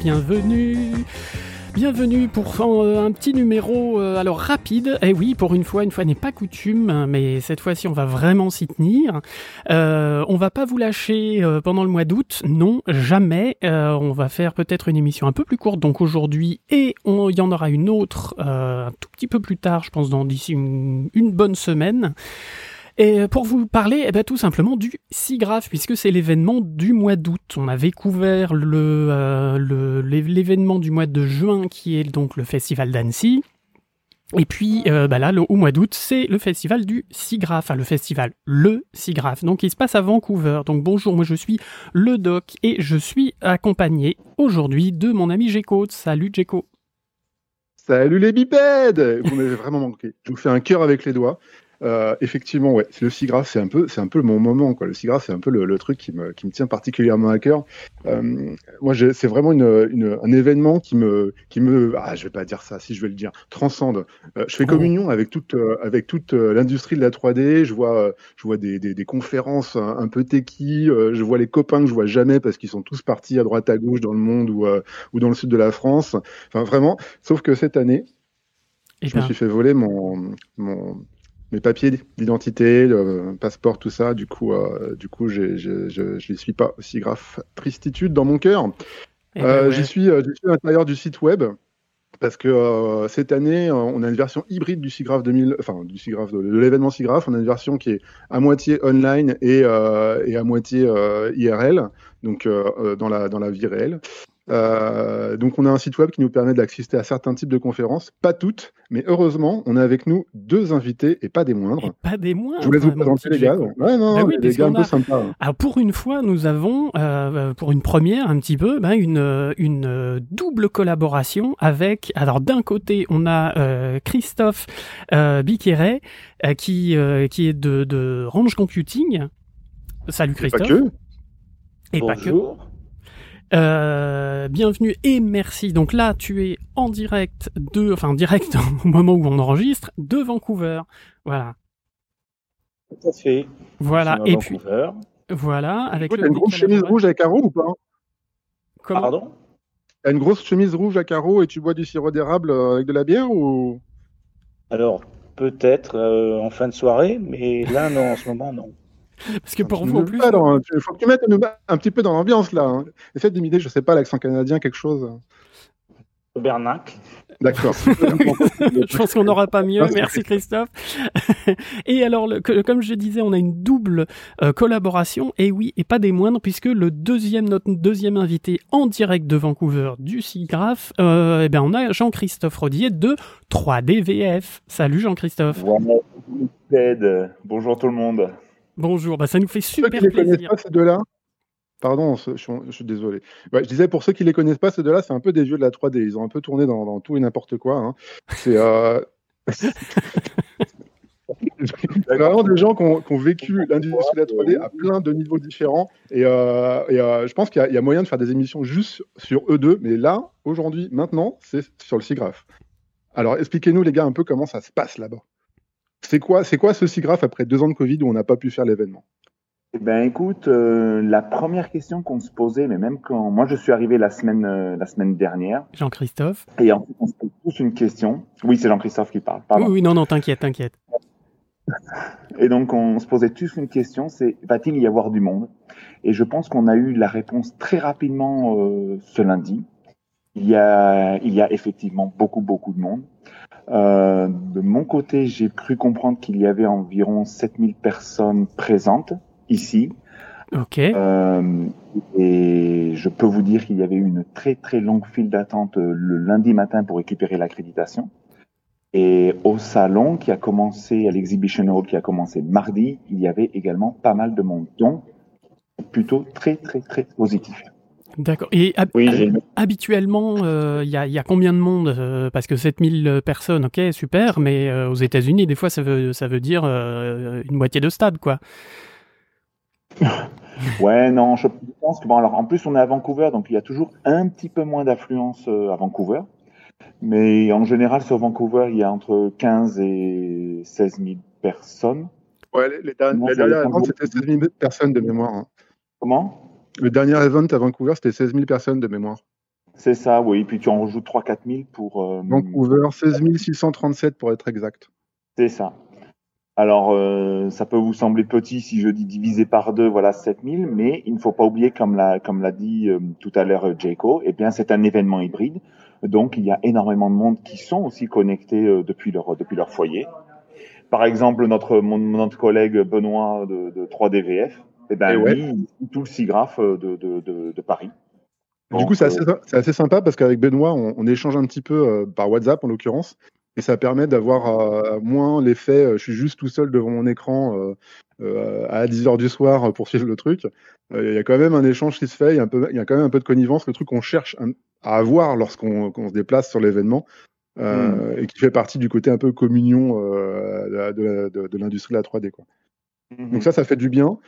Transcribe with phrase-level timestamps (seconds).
[0.00, 0.92] Bienvenue.
[1.74, 4.96] Bienvenue pour euh, un petit numéro euh, alors rapide.
[5.02, 8.04] Eh oui, pour une fois, une fois n'est pas coutume, mais cette fois-ci on va
[8.04, 9.20] vraiment s'y tenir.
[9.70, 13.56] Euh, on va pas vous lâcher pendant le mois d'août, non, jamais.
[13.62, 17.40] on va faire peut-être une émission un peu plus courte, donc aujourd'hui, et il y
[17.40, 21.32] en aura une autre un tout petit peu plus tard, je pense dans d'ici une
[21.32, 22.14] bonne semaine.
[23.00, 27.14] Et pour vous parler, eh ben, tout simplement du SIGRAPH, puisque c'est l'événement du mois
[27.14, 27.54] d'août.
[27.56, 33.44] On avait couvert euh, l'événement du mois de juin, qui est donc le festival d'Annecy.
[34.36, 37.76] Et puis euh, bah là, le, au mois d'août, c'est le festival du SIGRAPH, enfin
[37.76, 39.44] le festival Le SIGRAPH.
[39.44, 40.62] Donc il se passe à Vancouver.
[40.66, 41.58] Donc bonjour, moi je suis
[41.94, 45.86] le doc et je suis accompagné aujourd'hui de mon ami Jeco.
[45.88, 46.66] Salut Jeco.
[47.76, 50.14] Salut les bipèdes Vous m'avez vraiment manqué.
[50.24, 51.38] Je vous fais un cœur avec les doigts.
[51.82, 54.86] Euh, effectivement, ouais, le SIGRAPH, c'est un peu, c'est un peu mon moment, quoi.
[54.86, 57.64] Le SIGRAPH, c'est un peu le, truc qui me, qui me tient particulièrement à cœur.
[58.06, 62.30] Euh, moi, c'est vraiment une, une, un événement qui me, qui me, ah, je vais
[62.30, 64.06] pas dire ça, si je vais le dire, transcende.
[64.36, 64.66] Euh, je fais oh.
[64.66, 67.64] communion avec toute, euh, avec toute euh, l'industrie de la 3D.
[67.64, 70.86] Je vois, je vois des, des, des conférences un, peu techy.
[70.86, 73.68] je vois les copains que je vois jamais parce qu'ils sont tous partis à droite
[73.70, 74.66] à gauche dans le monde ou,
[75.12, 76.16] ou dans le sud de la France.
[76.48, 76.96] Enfin, vraiment.
[77.22, 78.04] Sauf que cette année,
[79.02, 79.26] eh je me ben.
[79.26, 81.04] suis fait voler mon, mon
[81.52, 84.14] mes papiers d'identité, le passeport, tout ça.
[84.14, 88.70] Du coup, euh, du coup, je n'y suis pas aussi grave tristitude dans mon cœur.
[89.34, 91.44] Eh ben euh, j'y suis, euh, suis à l'intérieur du site web
[92.20, 96.32] parce que cette année, on a une version hybride du SIGRAPH 2000, enfin du SIGRAPH
[96.32, 97.28] de, l'événement SIGRAPH.
[97.28, 100.90] On a une version qui est à moitié online et, et à moitié
[101.36, 101.90] IRL,
[102.24, 104.00] donc dans la dans la vie réelle.
[104.50, 107.58] Euh, donc on a un site web qui nous permet d'assister à certains types de
[107.58, 111.92] conférences, pas toutes, mais heureusement, on a avec nous deux invités et pas des moindres.
[112.02, 112.62] pas des moindres.
[112.62, 113.56] Je vous laisse vous présenter les gars.
[113.56, 115.22] Ouais, non, bah gars un peu sympas.
[115.40, 119.54] Alors pour une fois, nous avons, euh, pour une première un petit peu, ben, une,
[119.58, 124.66] une double collaboration avec, alors d'un côté, on a euh, Christophe
[125.12, 126.00] euh, Biqueret,
[126.46, 129.26] euh, qui, euh, qui est de, de Range Computing.
[130.08, 130.62] Salut Christophe.
[130.62, 130.84] Et pas que.
[131.92, 132.56] Et Bonjour.
[132.56, 132.68] pas que.
[133.54, 135.72] Euh, bienvenue et merci.
[135.72, 139.90] Donc là, tu es en direct de, enfin en direct au moment où on enregistre
[139.96, 140.82] de Vancouver.
[141.24, 141.54] Voilà.
[142.90, 143.46] Tout à fait.
[143.80, 144.18] Voilà.
[144.26, 144.58] Et puis,
[145.30, 145.84] voilà.
[145.84, 147.72] Avec le une grosse chemise rouge à carreaux ou pas
[148.82, 149.00] Comment?
[149.00, 149.32] Pardon?
[150.02, 152.86] T'as une grosse chemise rouge à carreaux et tu bois du sirop d'érable euh, avec
[152.86, 153.80] de la bière ou?
[154.70, 155.02] Alors
[155.36, 158.72] peut-être euh, en fin de soirée, mais là non, en ce moment non.
[159.42, 160.18] Parce que pour vous, en plus.
[160.74, 161.22] Il faut que tu mettes
[161.68, 162.62] un petit peu dans l'ambiance, là.
[162.62, 162.84] Hein.
[163.14, 165.08] Essaie d'imiter, je sais pas, l'accent canadien, quelque chose.
[166.38, 166.98] Bernac.
[167.40, 167.74] D'accord.
[167.84, 169.84] je pense qu'on n'aura pas mieux.
[169.94, 170.68] Merci Christophe.
[171.86, 172.28] et alors,
[172.66, 174.06] comme je disais, on a une double
[174.42, 175.32] euh, collaboration.
[175.38, 179.36] Et oui, et pas des moindres, puisque le deuxième, notre deuxième invité en direct de
[179.36, 183.14] Vancouver du SIGRAPH, euh, eh bien, on a Jean-Christophe Rodier de
[183.50, 184.60] 3DVF.
[184.66, 185.62] Salut Jean-Christophe.
[187.44, 188.30] Bonjour tout le monde.
[188.78, 190.32] Bonjour, bah, ça nous fait super ceux qui plaisir.
[190.32, 190.98] Les connaissent pas, ces deux-là
[191.80, 193.22] Pardon, je, suis désolé.
[193.52, 195.56] je disais pour ceux qui les connaissent pas, ces deux-là, c'est un peu des vieux
[195.56, 195.98] de la 3D.
[195.98, 197.76] Ils ont un peu tourné dans, tout et n'importe quoi.
[197.76, 197.94] Hein.
[198.36, 199.00] C'est euh...
[202.08, 205.90] vraiment des gens qui ont, vécu l'industrie de la 3D à plein de niveaux différents.
[206.12, 209.42] Et, euh, euh, je pense qu'il y, a moyen de faire des émissions juste sur
[209.48, 209.80] eux deux.
[209.82, 212.46] Mais là, aujourd'hui, maintenant, c'est sur le SIGRAPH.
[213.14, 215.24] Alors, expliquez-nous, les gars, un peu comment ça se passe là-bas.
[216.02, 218.36] C'est quoi, c'est quoi ce SIGRAPH après deux ans de Covid où on n'a pas
[218.36, 219.04] pu faire l'événement?
[219.74, 223.54] Eh ben écoute, euh, la première question qu'on se posait, mais même quand moi je
[223.54, 225.66] suis arrivé la semaine euh, la semaine dernière.
[225.74, 226.46] Jean-Christophe.
[226.58, 228.24] Et en fait, on se pose tous une question.
[228.44, 229.42] Oui, c'est Jean-Christophe qui parle.
[229.56, 230.72] Oui, oui, non, non, t'inquiète, t'inquiète.
[232.38, 235.48] Et donc on se posait tous une question, c'est va-t-il y avoir du monde?
[236.02, 239.64] Et je pense qu'on a eu la réponse très rapidement euh, ce lundi.
[240.34, 243.02] Il y a il y a effectivement beaucoup beaucoup de monde.
[243.70, 249.12] Euh, de mon côté, j'ai cru comprendre qu'il y avait environ 7000 personnes présentes
[249.48, 249.90] ici.
[250.52, 250.78] Ok.
[250.78, 251.66] Euh,
[252.16, 255.92] et je peux vous dire qu'il y avait une très très longue file d'attente euh,
[255.94, 258.08] le lundi matin pour récupérer l'accréditation.
[258.94, 263.28] Et au salon qui a commencé, à l'exhibition hall qui a commencé mardi, il y
[263.28, 264.66] avait également pas mal de monde.
[264.78, 265.02] Donc,
[265.92, 267.62] plutôt très très très positif.
[268.18, 268.48] D'accord.
[268.50, 268.74] Et
[269.54, 274.40] habituellement, euh, il y, a, combien de monde euh, Parce que 7000 personnes, ok, super,
[274.40, 278.18] mais euh, aux États-Unis, des fois, ça veut, ça veut dire une moitié de stade,
[278.18, 278.40] quoi.
[280.80, 281.46] ouais, non, je
[281.80, 283.90] pense que bon, alors en plus, on est à Vancouver, donc il y a toujours
[284.04, 286.20] un petit peu moins d'affluence à Vancouver.
[287.00, 292.08] Mais en général, sur Vancouver, il y a entre 15 et 16 000 personnes.
[292.52, 293.28] Ouais, les, dernières,
[293.84, 295.32] c'était 16 000 personnes de mémoire.
[295.32, 295.46] Hein.
[296.00, 296.47] Comment?
[296.80, 299.18] Le dernier event à Vancouver, c'était 16 000 personnes de mémoire.
[299.74, 300.44] C'est ça, oui.
[300.44, 302.02] Puis tu en rajoutes 3-4 000 pour.
[302.02, 304.88] Euh, Vancouver, 16 637 pour être exact.
[305.36, 305.74] C'est ça.
[306.56, 310.66] Alors, euh, ça peut vous sembler petit si je dis divisé par deux, voilà 7000,
[310.66, 313.78] mais il ne faut pas oublier, comme l'a comme l'a dit euh, tout à l'heure
[313.78, 315.60] Jaco, eh bien c'est un événement hybride,
[316.02, 319.70] donc il y a énormément de monde qui sont aussi connectés depuis leur depuis leur
[319.70, 320.06] foyer.
[320.90, 324.50] Par exemple, notre mon, notre collègue Benoît de, de 3DVF,
[324.90, 327.90] eh ben oui, lui, tout le SIGRAPH de, de, de, de Paris.
[328.72, 329.20] du coup, c'est assez,
[329.52, 333.16] assez, sympa parce qu'avec Benoît, on, on, échange un petit peu par WhatsApp en l'occurrence,
[333.58, 337.08] et ça permet d'avoir euh, moins l'effet euh, je suis juste tout seul devant mon
[337.08, 337.74] écran
[338.20, 340.42] euh, à 10 heures du soir pour suivre le truc.
[340.94, 342.68] Il y a quand même un échange qui se fait, il y a, un peu,
[342.70, 344.36] il y a quand même un peu de connivence, le truc qu'on cherche
[344.82, 347.04] à avoir lorsqu'on se déplace sur l'événement.
[347.56, 348.12] Hmm.
[348.16, 352.30] et qui fait partie du côté un peu communion de, l'industrie de la 3D.
[352.30, 352.44] Quoi.
[353.10, 353.32] Hmm.
[353.32, 354.18] Donc ça, ça fait du bien.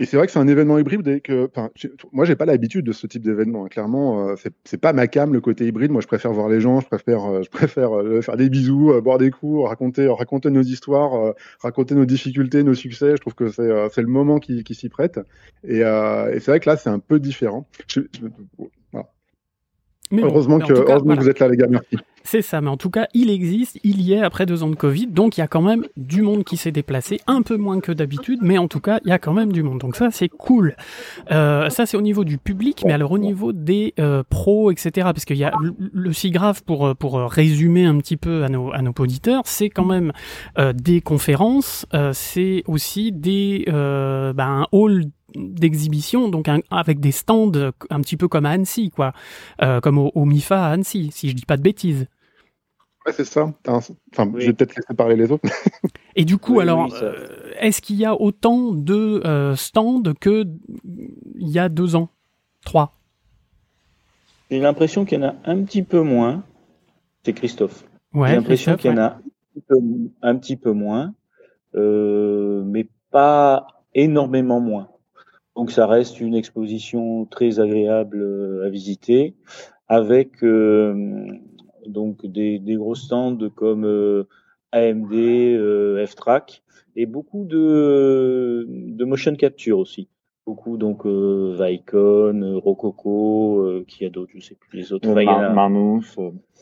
[0.00, 1.70] Et c'est vrai que c'est un événement hybride et que, enfin,
[2.12, 3.64] moi, j'ai pas l'habitude de ce type d'événement.
[3.64, 3.68] Hein.
[3.68, 4.34] Clairement, euh,
[4.64, 5.90] c'est pas ma cam le côté hybride.
[5.90, 9.00] Moi, je préfère voir les gens, je préfère, euh, je préfère euh, faire des bisous,
[9.02, 13.16] boire des coups, raconter, raconter nos histoires, raconter nos difficultés, nos succès.
[13.16, 15.18] Je trouve que c'est, le moment qui, s'y prête.
[15.64, 17.66] Et, c'est vrai que là, c'est un peu différent.
[17.88, 18.02] Je,
[20.12, 21.66] heureusement, que, heureusement que vous êtes là, les gars.
[21.68, 21.96] Merci.
[22.24, 24.74] C'est ça, mais en tout cas, il existe, il y est après deux ans de
[24.74, 27.80] Covid, donc il y a quand même du monde qui s'est déplacé, un peu moins
[27.80, 29.78] que d'habitude, mais en tout cas, il y a quand même du monde.
[29.78, 30.76] Donc ça, c'est cool.
[31.30, 34.90] Euh, ça, c'est au niveau du public, mais alors au niveau des euh, pros, etc.,
[35.14, 35.52] parce qu'il y a
[35.92, 39.84] le, SIGRAPH, pour, pour résumer un petit peu à nos, à nos auditeurs, c'est quand
[39.84, 40.12] même
[40.58, 45.04] euh, des conférences, euh, c'est aussi des euh, ben, un hall
[45.34, 47.52] d'exhibition, donc avec des stands
[47.90, 49.12] un petit peu comme à Annecy, quoi,
[49.62, 52.06] euh, comme au, MIFA à Annecy, si je dis pas de bêtises.
[53.06, 53.52] Ouais, c'est ça.
[53.66, 55.48] Enfin, je vais peut-être laisser parler les autres.
[56.16, 60.44] Et du coup, alors, euh, est-ce qu'il y a autant de euh, stands que
[61.36, 62.10] il y a deux ans,
[62.64, 62.94] trois?
[64.50, 66.42] J'ai l'impression qu'il y en a un petit peu moins.
[67.24, 67.84] C'est Christophe.
[68.14, 69.20] Ouais, J'ai l'impression qu'il y en a un
[69.54, 69.76] petit peu,
[70.22, 71.14] un petit peu moins,
[71.74, 74.88] mais pas énormément moins.
[75.58, 79.34] Donc ça reste une exposition très agréable euh, à visiter,
[79.88, 81.26] avec euh,
[81.84, 84.28] donc des, des, gros stands comme euh,
[84.70, 86.62] AMD, F-Track
[86.94, 90.08] et beaucoup de, de motion capture aussi
[90.48, 95.06] beaucoup donc euh, Vicon, euh, Rococo, euh, qui a d'autres, je sais plus les autres.
[95.06, 95.70] Mar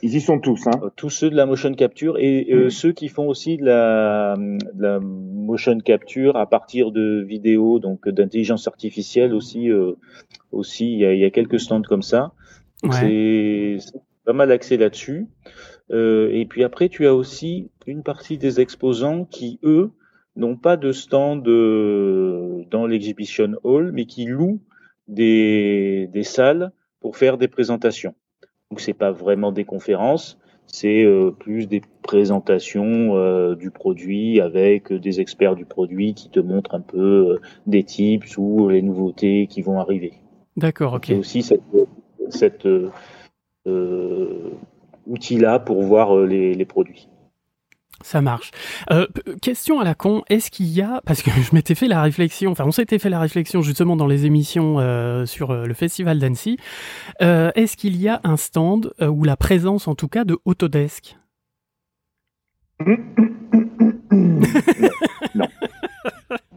[0.03, 0.91] ils y sont tous, hein.
[0.97, 2.71] Tous ceux de la motion capture et mm.
[2.71, 8.06] ceux qui font aussi de la, de la, motion capture à partir de vidéos, donc
[8.09, 9.71] d'intelligence artificielle aussi.
[10.53, 12.32] aussi, il y, a, il y, a, quelques stands comme ça.
[12.91, 13.79] C'est
[14.27, 15.29] pas mal axé là-dessus.
[15.91, 19.93] et puis après, tu as aussi une partie des exposants qui, eux,
[20.37, 24.61] n'ont pas de stand euh, dans l'exhibition hall, mais qui louent
[25.09, 28.15] des, des salles pour faire des présentations.
[28.71, 34.93] Donc c'est pas vraiment des conférences, c'est euh, plus des présentations euh, du produit avec
[34.93, 39.62] des experts du produit qui te montrent un peu des tips ou les nouveautés qui
[39.62, 40.15] vont arriver.
[40.56, 41.06] D'accord, ok.
[41.06, 41.62] C'est aussi cette,
[42.31, 42.69] cette
[45.06, 47.08] outil-là pour voir les, les produits.
[48.03, 48.50] Ça marche.
[48.91, 49.06] Euh,
[49.41, 52.50] question à la con, est-ce qu'il y a, parce que je m'étais fait la réflexion,
[52.50, 56.19] enfin on s'était fait la réflexion justement dans les émissions euh, sur euh, le festival
[56.19, 56.58] d'Annecy,
[57.22, 60.38] euh, est-ce qu'il y a un stand euh, ou la présence en tout cas de
[60.44, 61.17] Autodesk?
[65.34, 65.46] Non.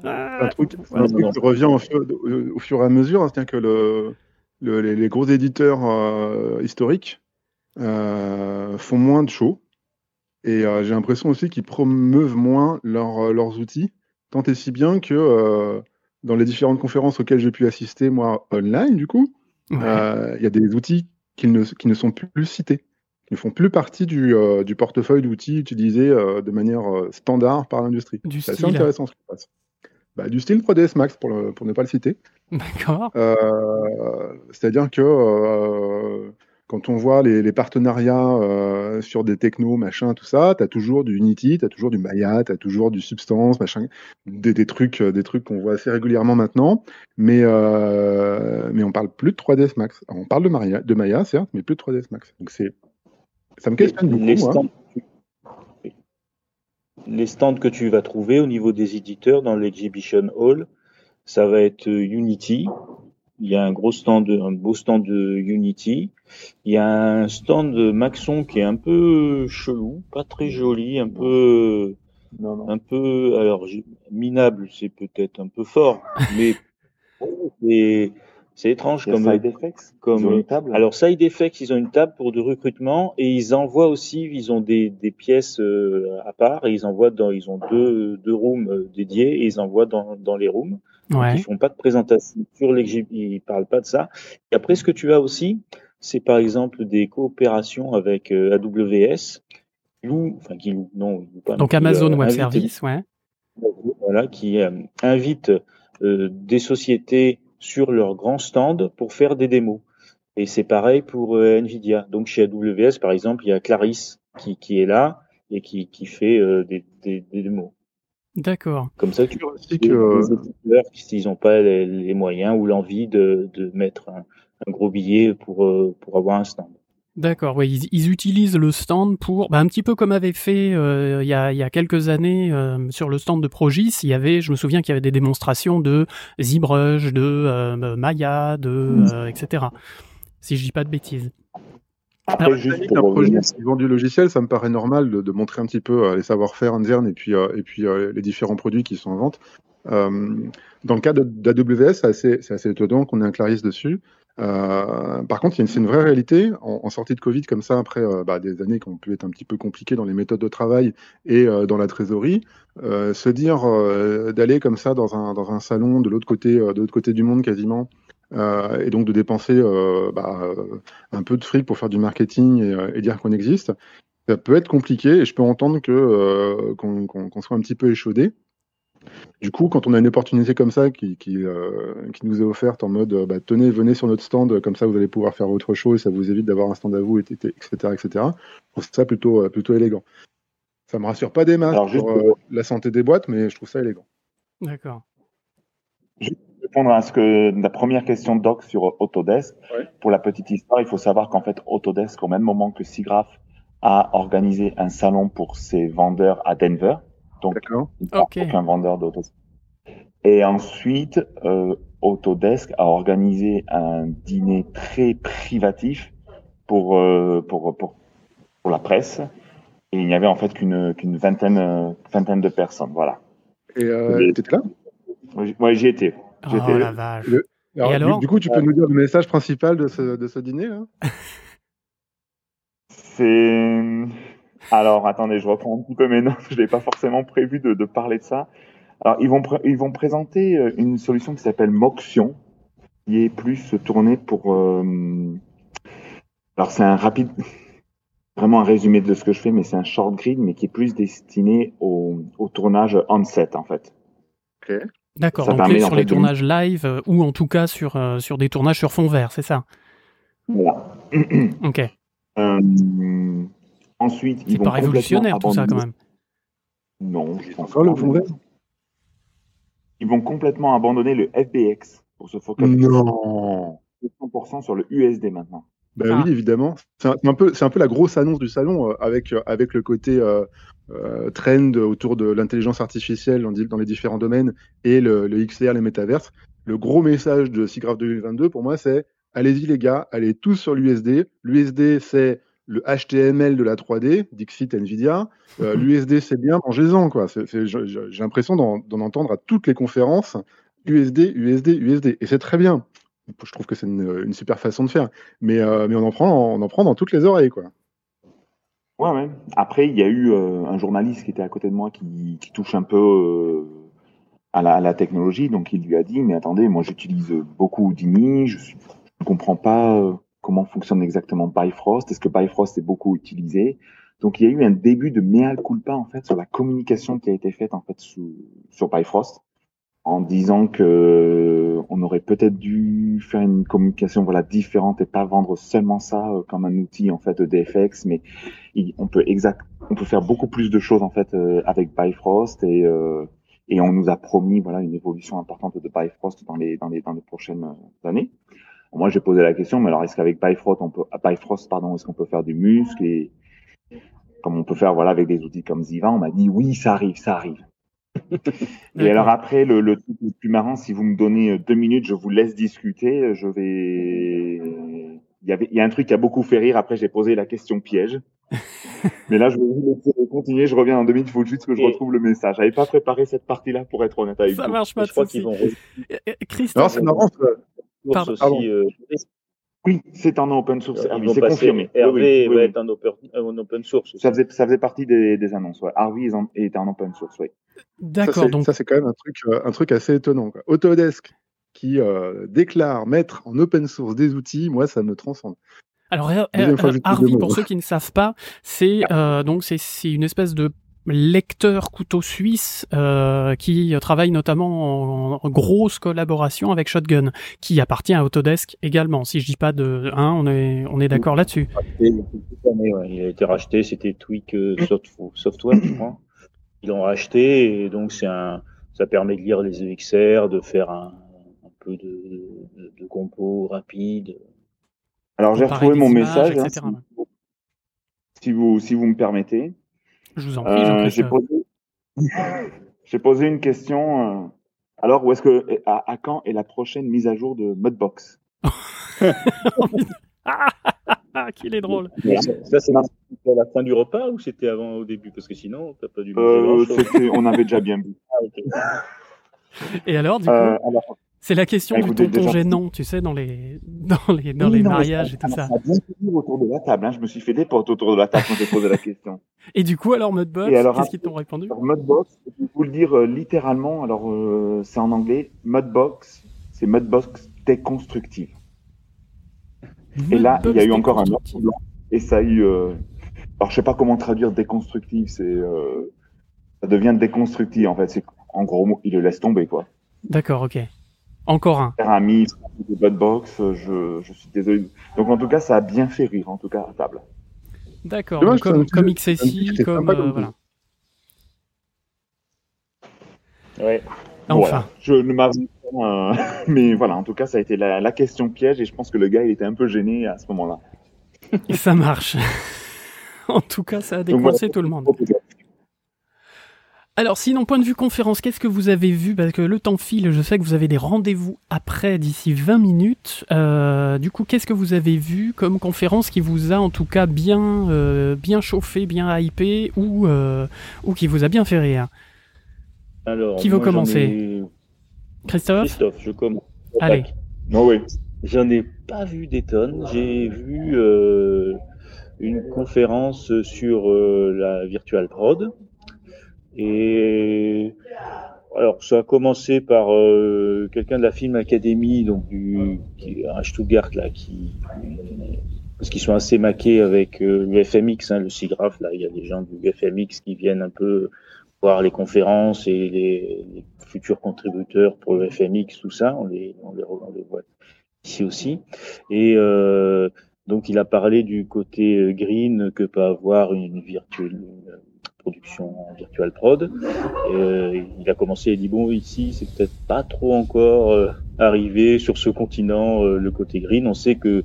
[0.03, 2.01] un, truc, un truc qui revient au fur,
[2.55, 4.15] au fur, et à mesure, hein, c'est-à-dire que le,
[4.61, 5.79] le, les, les, gros éditeurs
[6.61, 7.21] historiques
[7.77, 9.61] font moins de shows
[10.43, 13.91] et euh, j'ai l'impression aussi qu'ils promeuvent moins euh, leurs outils,
[14.31, 15.81] tant et si bien que euh,
[16.23, 19.33] dans les différentes conférences auxquelles j'ai pu assister, moi, online, du coup,
[19.71, 22.77] il y a des outils qui ne, qui ne sont plus cités,
[23.27, 24.33] qui ne font plus partie du,
[24.65, 28.19] du portefeuille d'outils utilisés de manière standard par l'industrie.
[28.41, 29.47] C'est assez intéressant ce qui se passe.
[30.15, 32.17] Bah, du style 3ds Max, pour, le, pour ne pas le citer.
[32.51, 33.11] D'accord.
[34.51, 36.33] C'est-à-dire que
[36.69, 40.67] quand on voit les, les partenariats euh, sur des technos, machin, tout ça, tu as
[40.67, 43.87] toujours du Unity, tu as toujours du Maya, tu as toujours du Substance, machin,
[44.27, 46.83] des, des trucs des trucs qu'on voit assez régulièrement maintenant,
[47.17, 50.05] mais, euh, mais on parle plus de 3ds Max.
[50.09, 52.35] on parle de Maya, de Maya, certes, mais plus de 3ds Max.
[52.39, 52.71] Donc c'est
[53.57, 54.23] ça me questionne beaucoup.
[54.23, 54.69] Les stands,
[57.07, 60.67] les stands que tu vas trouver au niveau des éditeurs dans l'Exhibition Hall,
[61.25, 62.67] ça va être Unity,
[63.39, 66.11] il y a un gros stand, un beau stand de Unity.
[66.65, 70.99] Il y a un stand de Maxon qui est un peu chelou, pas très joli,
[70.99, 71.95] un peu,
[72.43, 73.65] un peu, alors
[74.11, 76.03] minable, c'est peut-être un peu fort,
[76.37, 78.11] mais
[78.55, 79.95] C'est étrange comme Side Effects.
[80.01, 80.75] comme Ils ont une table.
[80.75, 84.51] alors Side Effects, ils ont une table pour du recrutement et ils envoient aussi, ils
[84.51, 88.33] ont des, des pièces euh, à part et ils envoient dans, ils ont deux, deux
[88.33, 90.79] rooms euh, dédiés et ils envoient dans, dans les rooms.
[91.11, 91.35] Ouais.
[91.35, 94.09] Ils font pas de présentation sur les, ils parlent pas de ça.
[94.51, 95.59] Et après, ce que tu as aussi,
[95.99, 99.41] c'est par exemple des coopérations avec euh, AWS,
[100.01, 103.03] qui louent- enfin qui louent, non, pas, Donc qui, Amazon euh, Web invitent- Service, ouais.
[104.01, 104.71] voilà, qui euh,
[105.03, 105.51] invite
[106.01, 109.81] euh, des sociétés sur leur grand stand pour faire des démos.
[110.37, 112.07] Et c'est pareil pour euh, Nvidia.
[112.09, 115.87] Donc chez AWS, par exemple, il y a Clarisse qui, qui est là et qui,
[115.87, 117.71] qui fait euh, des, des, des démos.
[118.35, 118.89] D'accord.
[118.97, 123.07] Comme ça, tu aussi que, les éditeurs, s'ils n'ont pas les, les moyens ou l'envie
[123.07, 124.23] de, de mettre un,
[124.67, 126.69] un gros billet pour, euh, pour avoir un stand.
[127.15, 130.73] D'accord, ouais, ils, ils utilisent le stand pour, bah, un petit peu comme avait fait
[130.73, 133.93] euh, il y, a, il y a quelques années euh, sur le stand de Progis,
[134.03, 136.05] il y avait, je me souviens qu'il y avait des démonstrations de
[136.41, 139.65] ZBrush, de euh, Maya, de euh, etc.
[140.39, 141.31] Si je dis pas de bêtises.
[142.29, 145.21] Après, Alors, juste Avec un pour projet vend du logiciel, ça me paraît normal de,
[145.21, 148.11] de montrer un petit peu euh, les savoir-faire internes et puis, euh, et puis euh,
[148.13, 149.39] les différents produits qui sont en vente.
[149.85, 153.99] Dans le cas d'AWS, c'est assez, étonnant qu'on ait un Clarisse dessus.
[154.39, 156.51] Euh, par contre, c'est une vraie réalité.
[156.61, 159.13] En, en sortie de Covid, comme ça, après euh, bah, des années qui ont pu
[159.13, 160.93] être un petit peu compliquées dans les méthodes de travail
[161.25, 162.41] et euh, dans la trésorerie,
[162.81, 163.65] se dire
[164.33, 167.23] d'aller comme ça dans un, dans un salon de l'autre côté, de l'autre côté du
[167.23, 167.89] monde quasiment,
[168.33, 170.79] euh, et donc de dépenser euh, bah, euh,
[171.11, 173.71] un peu de fric pour faire du marketing et, et dire qu'on existe,
[174.27, 177.89] ça peut être compliqué et je peux entendre que euh, qu'on soit un petit peu
[177.91, 178.33] échaudé.
[179.41, 182.45] Du coup, quand on a une opportunité comme ça qui, qui, euh, qui nous est
[182.45, 185.49] offerte en mode bah, tenez, venez sur notre stand, comme ça vous allez pouvoir faire
[185.49, 188.25] autre chose, ça vous évite d'avoir un stand à vous, et- et- etc., etc.
[188.67, 190.03] Je trouve ça plutôt, plutôt élégant.
[190.87, 193.49] Ça me rassure pas des masses Alors, juste pour- euh, la santé des boîtes, mais
[193.49, 194.05] je trouve ça élégant.
[194.61, 195.03] D'accord.
[196.69, 199.55] Répondre à ce que la première question de Doc sur Autodesk.
[199.73, 199.87] Ouais.
[200.01, 203.39] Pour la petite histoire, il faut savoir qu'en fait, Autodesk, au même moment que SIGGRAPH,
[203.81, 206.95] a organisé un salon pour ses vendeurs à Denver.
[207.41, 208.37] Donc, D'accord il n'y a Ok.
[208.41, 209.33] aucun vendeur d'Autodesk.
[210.23, 216.13] Et ensuite, euh, Autodesk a organisé un dîner très privatif
[216.67, 217.95] pour, euh, pour, pour,
[218.61, 219.21] pour la presse.
[219.91, 222.91] Et il n'y avait en fait qu'une qu'une vingtaine, euh, vingtaine de personnes.
[222.93, 223.19] Voilà.
[223.75, 224.33] Et euh, Oui.
[224.33, 224.61] t'étais là?
[225.57, 226.13] Moi, j'y étais.
[226.45, 227.27] Oh J'étais- la vache.
[227.27, 229.87] Le- alors, Et du- alors du, coup, tu peux nous dire le message principal de
[229.87, 230.67] ce, de ce dîner
[232.89, 234.05] C'est.
[234.71, 236.35] Alors, attendez, je reprends un petit peu mes notes.
[236.49, 238.47] Je n'avais pas forcément prévu de, de parler de ça.
[239.01, 242.35] Alors, ils vont, pr- ils vont présenter euh, une solution qui s'appelle Moxion,
[243.07, 244.53] qui est plus tournée pour.
[244.53, 245.35] euh,
[246.57, 247.29] Alors, c'est un rapide.
[248.37, 250.65] Vraiment un résumé de ce que je fais, mais c'est un short grid, mais qui
[250.67, 253.93] est plus destiné au, au tournage on-set, en fait.
[255.17, 257.95] D'accord, ça donc permet, sur les de- tournages live euh, ou en tout cas sur,
[257.95, 259.65] euh, sur des tournages sur fond vert, c'est ça?
[260.47, 260.95] Voilà.
[261.63, 261.81] Ok.
[262.37, 263.43] Euh,
[263.99, 265.93] ensuite, ils C'est vont pas révolutionnaire tout ça quand complètement même.
[267.01, 268.23] Non, je pense Encore le pas, fond vert?
[269.99, 273.79] Ils vont complètement abandonner le FBX pour se focaliser Non
[274.21, 275.65] 100% sur le USD maintenant.
[275.95, 276.23] Ben Ah.
[276.25, 276.75] oui, évidemment.
[277.01, 279.73] C'est un, peu, c'est un peu la grosse annonce du salon euh, avec euh, avec
[279.73, 280.45] le côté euh,
[281.31, 284.53] trend autour de l'intelligence artificielle dans, les différents domaines
[284.83, 286.31] et le, le XR, les métaverses.
[286.65, 290.75] Le gros message de SIGGRAPH 2022 pour moi, c'est allez-y les gars, allez tous sur
[290.75, 291.27] l'USD.
[291.43, 295.29] L'USD c'est le HTML de la 3D, Dixit Nvidia.
[295.59, 297.27] L'USD c'est bien, mangez-en quoi.
[297.27, 300.37] C'est- c'est- J'ai j'ai l'impression d'en d'en entendre à toutes les conférences.
[300.85, 302.85] USD, USD, USD, et c'est très bien.
[303.43, 305.09] Je trouve que c'est une, super façon de faire
[305.41, 307.49] mais, euh, on, en prend, dans toutes les oreilles.
[307.49, 307.63] Quoi.
[308.99, 309.29] Ouais, ouais.
[309.55, 312.39] Après, il y a eu euh, un journaliste qui était à côté de moi qui,
[312.53, 313.65] touche un peu euh,
[314.53, 318.75] à, la, technologie, donc il lui a dit, mais attendez, moi j'utilise beaucoup Houdini, je
[319.21, 323.77] ne comprends pas comment fonctionne exactement Bifrost, est-ce que Bifrost est beaucoup utilisé?
[324.19, 327.19] Donc il y a eu un début de mea culpa en fait sur la communication
[327.19, 328.35] qui a été faite en fait sous,
[328.69, 329.41] sur Bifrost
[330.09, 335.23] en disant que euh, on aurait peut-être dû faire une communication voilà différente et pas
[335.23, 338.23] vendre seulement ça euh, comme un outil en fait DFX, mais
[338.97, 342.63] on peut exact, on peut faire beaucoup plus de choses en fait euh, avec Bifrost
[342.63, 342.85] et
[343.71, 347.01] et on nous a promis voilà une évolution importante de Bifrost dans les dans les
[347.01, 347.67] dans les prochaines
[348.03, 348.31] années.
[348.91, 352.03] Moi j'ai posé la question, mais alors est-ce qu'avec Bifrost on peut Bifrost pardon est-ce
[352.03, 353.31] qu'on peut faire du muscle et
[354.41, 356.93] comme on peut faire voilà avec des outils comme Ziva, on m'a dit oui ça
[356.93, 357.68] arrive ça arrive.
[358.99, 361.75] Et alors après, le, le truc le plus marrant, si vous me donnez euh, deux
[361.75, 363.33] minutes, je vous laisse discuter.
[363.35, 364.61] Je vais.
[365.43, 366.75] Il y avait, il y a un truc qui a beaucoup fait rire.
[366.77, 368.19] Après, j'ai posé la question piège.
[369.29, 370.67] Mais là, je vais vous laisser continuer.
[370.67, 371.29] Je reviens en deux minutes.
[371.29, 372.55] Il faut juste que je Et- retrouve le message.
[372.57, 374.71] J'avais pas préparé cette partie-là pour être honnête avec Ça vous.
[374.73, 375.53] marche pas Je crois qu'ils vont.
[375.53, 375.69] Euh,
[376.11, 378.67] euh, Alors Christophe, c'est marrant, ça- aussi.
[378.67, 378.83] Euh,
[379.89, 381.01] oui, c'est en open source.
[381.01, 381.89] C'est confirmé.
[381.95, 384.15] Hervé va être en open, en open source.
[384.17, 385.81] Ça faisait, ça faisait partie des, des annonces.
[385.81, 385.91] Ouais.
[385.95, 387.35] Harvey est en, open source.
[387.39, 387.47] Oui.
[387.99, 388.49] D'accord.
[388.49, 390.51] Donc ça c'est quand même un truc, un truc assez étonnant.
[390.51, 390.61] Quoi.
[390.67, 391.33] Autodesk
[391.73, 395.55] qui euh, déclare mettre en open source des outils, moi ça me transcende.
[396.11, 396.31] Alors,
[397.03, 399.77] Harvey, pour ceux qui ne savent pas, c'est euh, donc c'est
[400.11, 400.71] une espèce de
[401.11, 408.23] lecteur couteau suisse euh, qui travaille notamment en, grosse collaboration avec Shotgun, qui appartient à
[408.23, 409.23] Autodesk également.
[409.23, 411.67] Si je dis pas de, hein, on est on est d'accord là-dessus.
[411.99, 412.23] Il
[413.21, 414.75] a été racheté, c'était Tweak euh,
[415.33, 416.19] Software, je crois.
[416.83, 418.61] Ils l'ont racheté et donc c'est un,
[418.93, 421.13] ça permet de lire les EXR, de faire un,
[421.65, 424.37] un peu de, de, de compo rapide.
[425.37, 426.67] Alors j'ai retrouvé mon message, hein,
[428.41, 429.73] si, vous, si vous me permettez.
[430.35, 431.65] Je vous en prie, euh, J'ai posé...
[433.23, 433.47] posé...
[433.47, 434.43] une question.
[434.45, 434.47] Euh,
[435.01, 438.39] alors, où est-ce que à, à, quand est la prochaine mise à jour de Mudbox
[441.33, 442.09] Ah, qu'il est drôle.
[442.63, 443.01] Ça, c'est à
[443.55, 445.31] la fin du repas ou c'était avant au début?
[445.31, 446.85] Parce que sinon, t'as pas dû euh,
[447.33, 448.15] On avait déjà bien vu.
[448.31, 449.03] Ah,
[450.07, 450.51] Et alors, du coup?
[450.51, 454.69] euh, alors, c'est la question du tonton gênant, tu sais, dans les, dans les, dans
[454.69, 455.67] les mariages et tout ça.
[455.67, 457.05] Ça a bien autour de la table.
[457.05, 457.11] Hein.
[457.11, 459.39] Je me suis fait des potes autour de la table quand j'ai posé la question.
[459.75, 461.67] Et du coup, alors Mudbox, qu'est-ce qu'ils t'ont répondu?
[461.67, 464.03] alors, Mudbox, je vais vous le dire euh, littéralement.
[464.03, 465.51] Alors, euh, c'est en anglais.
[465.63, 468.49] Mudbox, c'est Mudbox déconstructive.
[470.31, 471.43] et là, il y a eu encore un autre
[472.11, 472.63] Et ça a eu.
[472.63, 472.93] Euh...
[473.59, 475.27] Alors, je sais pas comment traduire déconstructive.
[475.27, 475.55] C'est,
[476.81, 478.09] ça devient déconstructif en fait.
[478.09, 479.85] C'est en gros, il le laisse tomber quoi.
[480.23, 480.79] D'accord, ok.
[481.49, 481.95] Encore un.
[483.01, 484.87] Bad Box, je, je, suis désolé.
[485.17, 487.21] Donc en tout cas, ça a bien fait rire, en tout cas à table.
[488.05, 488.43] D'accord.
[488.61, 490.53] Comme, comme XSI, comme euh, voilà.
[493.79, 494.03] Ouais.
[494.47, 494.85] Enfin.
[495.01, 496.33] je ne m'avance pas, euh,
[496.67, 499.09] mais voilà, en tout cas, ça a été la, la, question piège et je pense
[499.09, 500.77] que le gars, il était un peu gêné à ce moment-là.
[501.71, 502.37] ça marche.
[503.47, 505.07] en tout cas, ça a décoincé tout le monde.
[507.19, 509.35] Alors, sinon, point de vue conférence, qu'est-ce que vous avez vu?
[509.35, 512.77] Parce que le temps file, je sais que vous avez des rendez-vous après, d'ici 20
[512.77, 513.43] minutes.
[513.51, 517.03] Euh, du coup, qu'est-ce que vous avez vu comme conférence qui vous a en tout
[517.03, 520.65] cas bien, euh, bien chauffé, bien hypé ou, euh,
[521.03, 522.07] ou qui vous a bien fait rire?
[523.25, 524.63] Alors, Qui veut commencer?
[525.45, 525.87] Christophe?
[525.87, 526.63] Christophe, je commence.
[527.01, 527.25] Allez.
[527.69, 527.97] Non, oui.
[528.43, 530.07] J'en ai pas vu des tonnes.
[530.13, 530.97] J'ai vu
[532.39, 535.73] une conférence sur la Virtual Prod
[536.75, 537.95] et
[538.75, 543.63] alors, ça a commencé par euh, quelqu'un de la Film Academy, donc du qui, à
[543.63, 544.75] Stuttgart là, qui
[545.97, 549.01] parce qu'ils sont assez maqués avec euh, le FMX, hein, le SIGGRAPH.
[549.01, 551.29] Là, il y a des gens du FMX qui viennent un peu
[551.81, 556.37] voir les conférences et les, les futurs contributeurs pour le FMX, tout ça.
[556.37, 557.63] On les, on les, on les voit
[558.23, 558.79] ici aussi.
[559.29, 560.29] Et euh,
[560.67, 564.61] donc, il a parlé du côté euh, green que peut avoir une virtuelle
[565.49, 566.91] production virtual prod.
[567.53, 572.19] Euh, il a commencé, il dit bon ici c'est peut-être pas trop encore euh, arrivé
[572.19, 574.05] sur ce continent euh, le côté green.
[574.07, 574.63] On sait que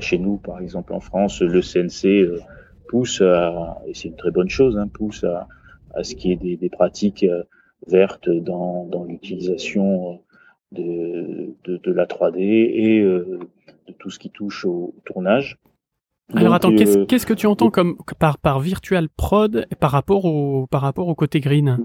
[0.00, 2.40] chez nous par exemple en France le CNC
[2.88, 5.46] pousse à, et c'est une très bonne chose, hein, pousse à,
[6.02, 7.24] ce qui est des, des pratiques
[7.86, 10.20] vertes dans, l'utilisation
[10.72, 11.54] de,
[11.86, 15.60] la 3D et de tout ce qui touche au tournage.
[16.32, 20.66] Alors attends, euh, qu'est-ce que tu entends comme par par virtual prod par rapport au
[20.66, 21.78] par rapport au côté green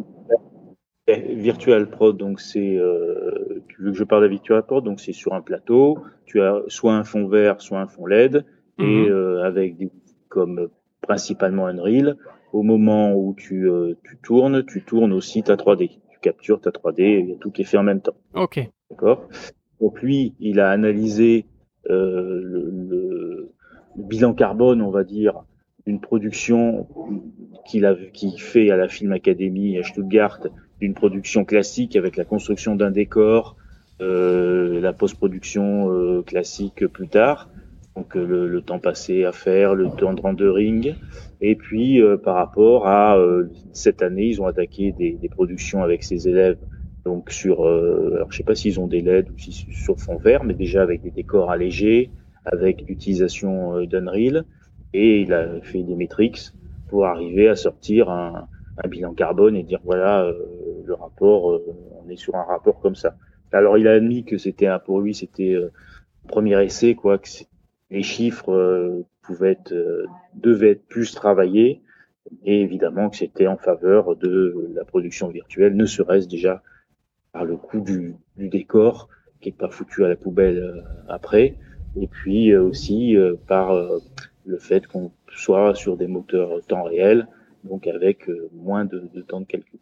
[1.07, 5.13] eh, Virtual prod, donc c'est euh, veux que je parle de virtual prod, donc c'est
[5.13, 8.45] sur un plateau, tu as soit un fond vert, soit un fond LED,
[8.77, 9.07] et mhm.
[9.09, 9.89] euh, avec des
[10.29, 10.69] comme
[11.01, 12.17] principalement Unreal.
[12.53, 15.99] Au moment où tu, euh, tu tournes, tu tournes aussi ta 3D.
[16.09, 18.15] Tu captures ta 3D, il y a tout qui est fait en même temps.
[18.33, 18.59] Ok.
[18.89, 19.27] D'accord?
[19.79, 21.45] Donc lui, il a analysé
[21.85, 23.51] le, le
[23.99, 25.43] bilan carbone, on va dire,
[25.85, 26.87] d'une production
[27.65, 30.39] qu'il fait à la Film Academy à Stuttgart,
[30.79, 33.55] d'une production classique avec la construction d'un décor,
[34.01, 37.49] euh, la post-production euh, classique plus tard,
[37.95, 40.95] donc euh, le, temps passé à faire, le temps de rendering,
[41.41, 43.17] et puis par rapport à
[43.73, 46.57] cette année, ils ont attaqué des, des, productions avec ses élèves,
[47.03, 50.43] donc sur, alors je sais pas s'ils ont des LED ou si sur fond vert,
[50.43, 52.09] mais déjà avec des décors allégés,
[52.51, 54.45] avec l'utilisation euh, d'Unreal
[54.93, 56.51] et il a fait des metrics
[56.89, 58.47] pour arriver à sortir un,
[58.83, 60.33] un bilan carbone et dire voilà euh,
[60.85, 63.15] le rapport, euh, on est sur un rapport comme ça.
[63.51, 65.55] Alors il a admis que c'était pour lui c'était
[66.27, 67.27] premier essai quoi, que
[67.89, 69.73] les chiffres pouvaient être
[70.35, 71.81] devaient être plus travaillés
[72.45, 76.61] et évidemment que c'était en faveur de la production virtuelle, ne serait-ce déjà
[77.31, 79.09] par le coût du, du décor
[79.41, 81.55] qui est pas foutu à la poubelle après,
[82.01, 83.15] et puis aussi
[83.47, 83.73] par
[84.45, 87.27] le fait qu'on soit sur des moteurs temps réel,
[87.63, 89.79] donc avec moins de, de temps de calcul.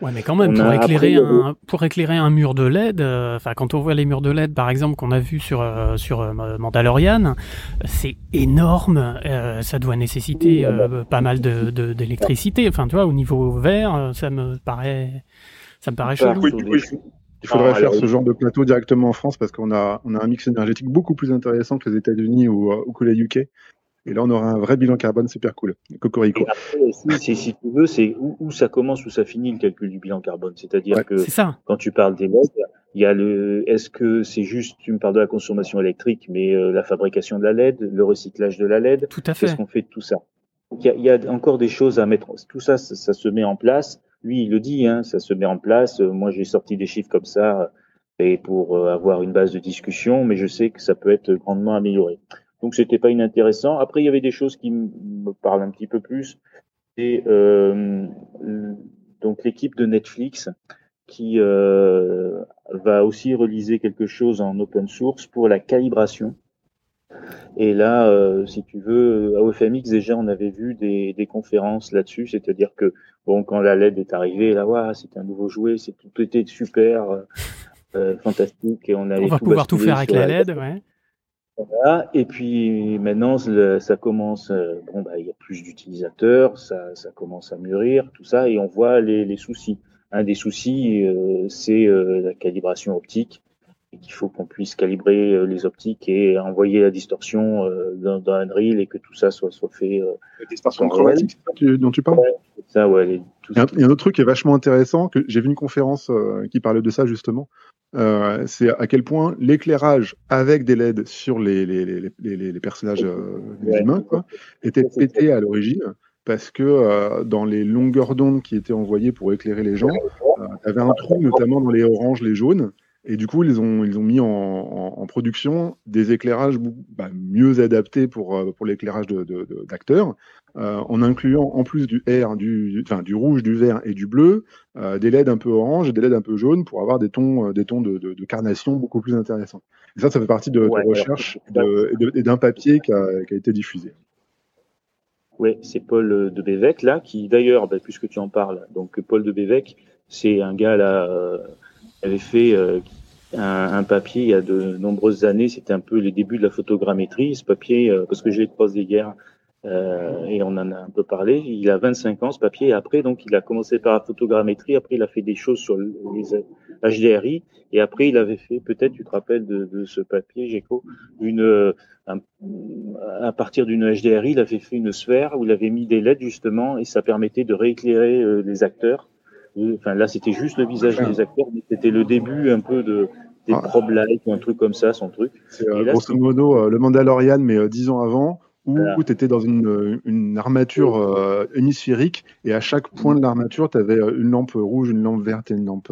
[0.00, 3.74] Ouais, mais quand même, pour éclairer, un, pour éclairer un mur de LED, euh, quand
[3.74, 6.56] on voit les murs de LED, par exemple, qu'on a vu sur, euh, sur euh,
[6.58, 7.34] Mandalorian,
[7.84, 9.18] c'est énorme.
[9.62, 10.66] ça doit nécessiter
[11.10, 11.72] pas mal d'électricité.
[11.72, 15.24] De, d'électricité enfin, tu vois, au niveau vert, ça me paraît,
[15.80, 16.42] ça me paraît chelou.
[17.42, 20.22] Il faudrait faire ce genre de plateau directement en France parce qu'on a, on a
[20.22, 23.48] un mix énergétique beaucoup plus intéressant que les États-Unis ou, ou que les UK.
[24.08, 25.74] Et là, on aura un vrai bilan carbone super cool.
[26.00, 26.46] Cocorico.
[27.18, 30.20] si, si, tu veux, c'est où, ça commence, où ça finit le calcul du bilan
[30.20, 30.54] carbone?
[30.56, 31.16] C'est-à-dire que
[31.64, 32.50] quand tu parles des LED,
[32.94, 33.64] il y a le.
[33.68, 37.38] Est-ce que c'est juste, tu me parles de la consommation électrique, mais euh, la fabrication
[37.38, 39.08] de la LED, le recyclage de la LED?
[39.08, 39.46] Tout à fait.
[39.46, 40.16] Qu'est-ce qu'on fait de tout ça?
[40.72, 42.28] Il y, a, il y, a, encore des choses à mettre.
[42.48, 44.00] Tout ça, ça, se met en place.
[44.22, 46.00] Lui, il le dit, hein, ça se met en place.
[46.00, 47.66] Euh, moi, j'ai sorti des chiffres comme ça euh,
[48.18, 51.76] et pour avoir une base de discussion, mais je sais que ça peut être grandement
[51.76, 52.18] amélioré.
[52.62, 53.78] Donc c'était pas inintéressant.
[53.78, 56.38] Après, il y avait des choses qui me parlent un petit peu plus.
[56.96, 58.06] Et euh,
[59.20, 60.48] donc l'équipe de Netflix
[61.06, 66.34] qui euh, va aussi reliser quelque chose en open source pour la calibration.
[67.56, 71.92] Et là, euh, si tu veux, à OFMX déjà, on avait vu des, des conférences
[71.92, 72.92] là-dessus, c'est-à-dire que
[73.26, 76.44] bon, quand la LED est arrivée, là, ouais, c'était un nouveau jouet, c'est tout était
[76.46, 77.24] super,
[77.94, 80.82] euh, fantastique, et on allait on va pouvoir tout faire avec la LED, ouais.
[82.14, 84.50] Et puis maintenant, ça commence.
[84.50, 88.48] Euh, bon, bah, il y a plus d'utilisateurs, ça, ça, commence à mûrir, tout ça,
[88.48, 89.78] et on voit les, les soucis.
[90.10, 93.42] Un des soucis, euh, c'est euh, la calibration optique,
[93.92, 97.64] et qu'il faut qu'on puisse calibrer les optiques et envoyer la distorsion
[97.96, 100.00] dans, dans Unreal et que tout ça soit, soit fait.
[100.40, 102.18] la distorsion chromatique, dont tu parles.
[102.66, 103.22] ça, ouais.
[103.48, 106.10] il, y a, un autre truc qui est vachement intéressant, que j'ai vu une conférence
[106.50, 107.48] qui parlait de ça justement.
[107.94, 113.02] Euh, c'est à quel point l'éclairage avec des LED sur les, les, les, les personnages
[113.02, 114.26] euh, humains quoi,
[114.62, 115.94] était pété à l'origine
[116.26, 120.66] parce que euh, dans les longueurs d'onde qui étaient envoyées pour éclairer les gens, il
[120.66, 122.72] y avait un trou notamment dans les oranges, les jaunes,
[123.10, 127.58] et du coup, ils ont, ils ont mis en, en, production des éclairages bah, mieux
[127.58, 130.12] adaptés pour, pour l'éclairage d'acteurs, de,
[130.60, 133.94] de, euh, en incluant en plus du R, du, enfin, du rouge, du vert et
[133.94, 134.44] du bleu,
[134.76, 137.08] euh, des LED un peu orange et des LED un peu jaunes pour avoir des
[137.08, 139.62] tons, des tons de, carnation beaucoup plus intéressants.
[139.96, 141.38] Et ça, ça fait partie de, ouais, recherche
[142.14, 143.94] et d'un papier qui a, qui a, été diffusé.
[145.38, 149.22] Oui, c'est Paul de Bévec, là, qui d'ailleurs, bah, puisque tu en parles, donc Paul
[149.22, 149.76] de Bévec,
[150.08, 151.08] c'est un gars là.
[151.08, 151.38] Euh,
[152.02, 152.80] avait fait euh,
[153.36, 155.48] un, un, papier il y a de nombreuses années.
[155.48, 157.34] C'était un peu les débuts de la photogrammétrie.
[157.34, 159.14] Ce papier, euh, parce que j'ai croisé hier
[159.64, 161.38] euh, et on en a un peu parlé.
[161.38, 162.68] Il a 25 ans ce papier.
[162.68, 164.76] Et après, donc, il a commencé par la photogrammétrie.
[164.76, 166.34] Après, il a fait des choses sur les
[166.82, 167.42] HDRI.
[167.72, 170.82] Et après, il avait fait, peut-être, tu te rappelles de, de ce papier, Géco,
[171.20, 171.74] une,
[172.08, 172.20] un,
[173.20, 176.20] à partir d'une HDRI, il avait fait une sphère où il avait mis des LED
[176.20, 179.08] justement et ça permettait de rééclairer euh, les acteurs
[179.56, 183.08] Enfin, là, c'était juste le visage des acteurs, mais c'était le début un peu de
[183.48, 183.62] des ah.
[183.62, 185.32] prob light ou un truc comme ça, son truc.
[185.48, 189.28] C'est euh, grosso modo euh, le Mandalorian, mais euh, dix ans avant, où, tu étais
[189.28, 194.30] dans une, une armature euh, hémisphérique et à chaque point de l'armature, tu avais une
[194.30, 195.90] lampe rouge, une lampe verte et une lampe,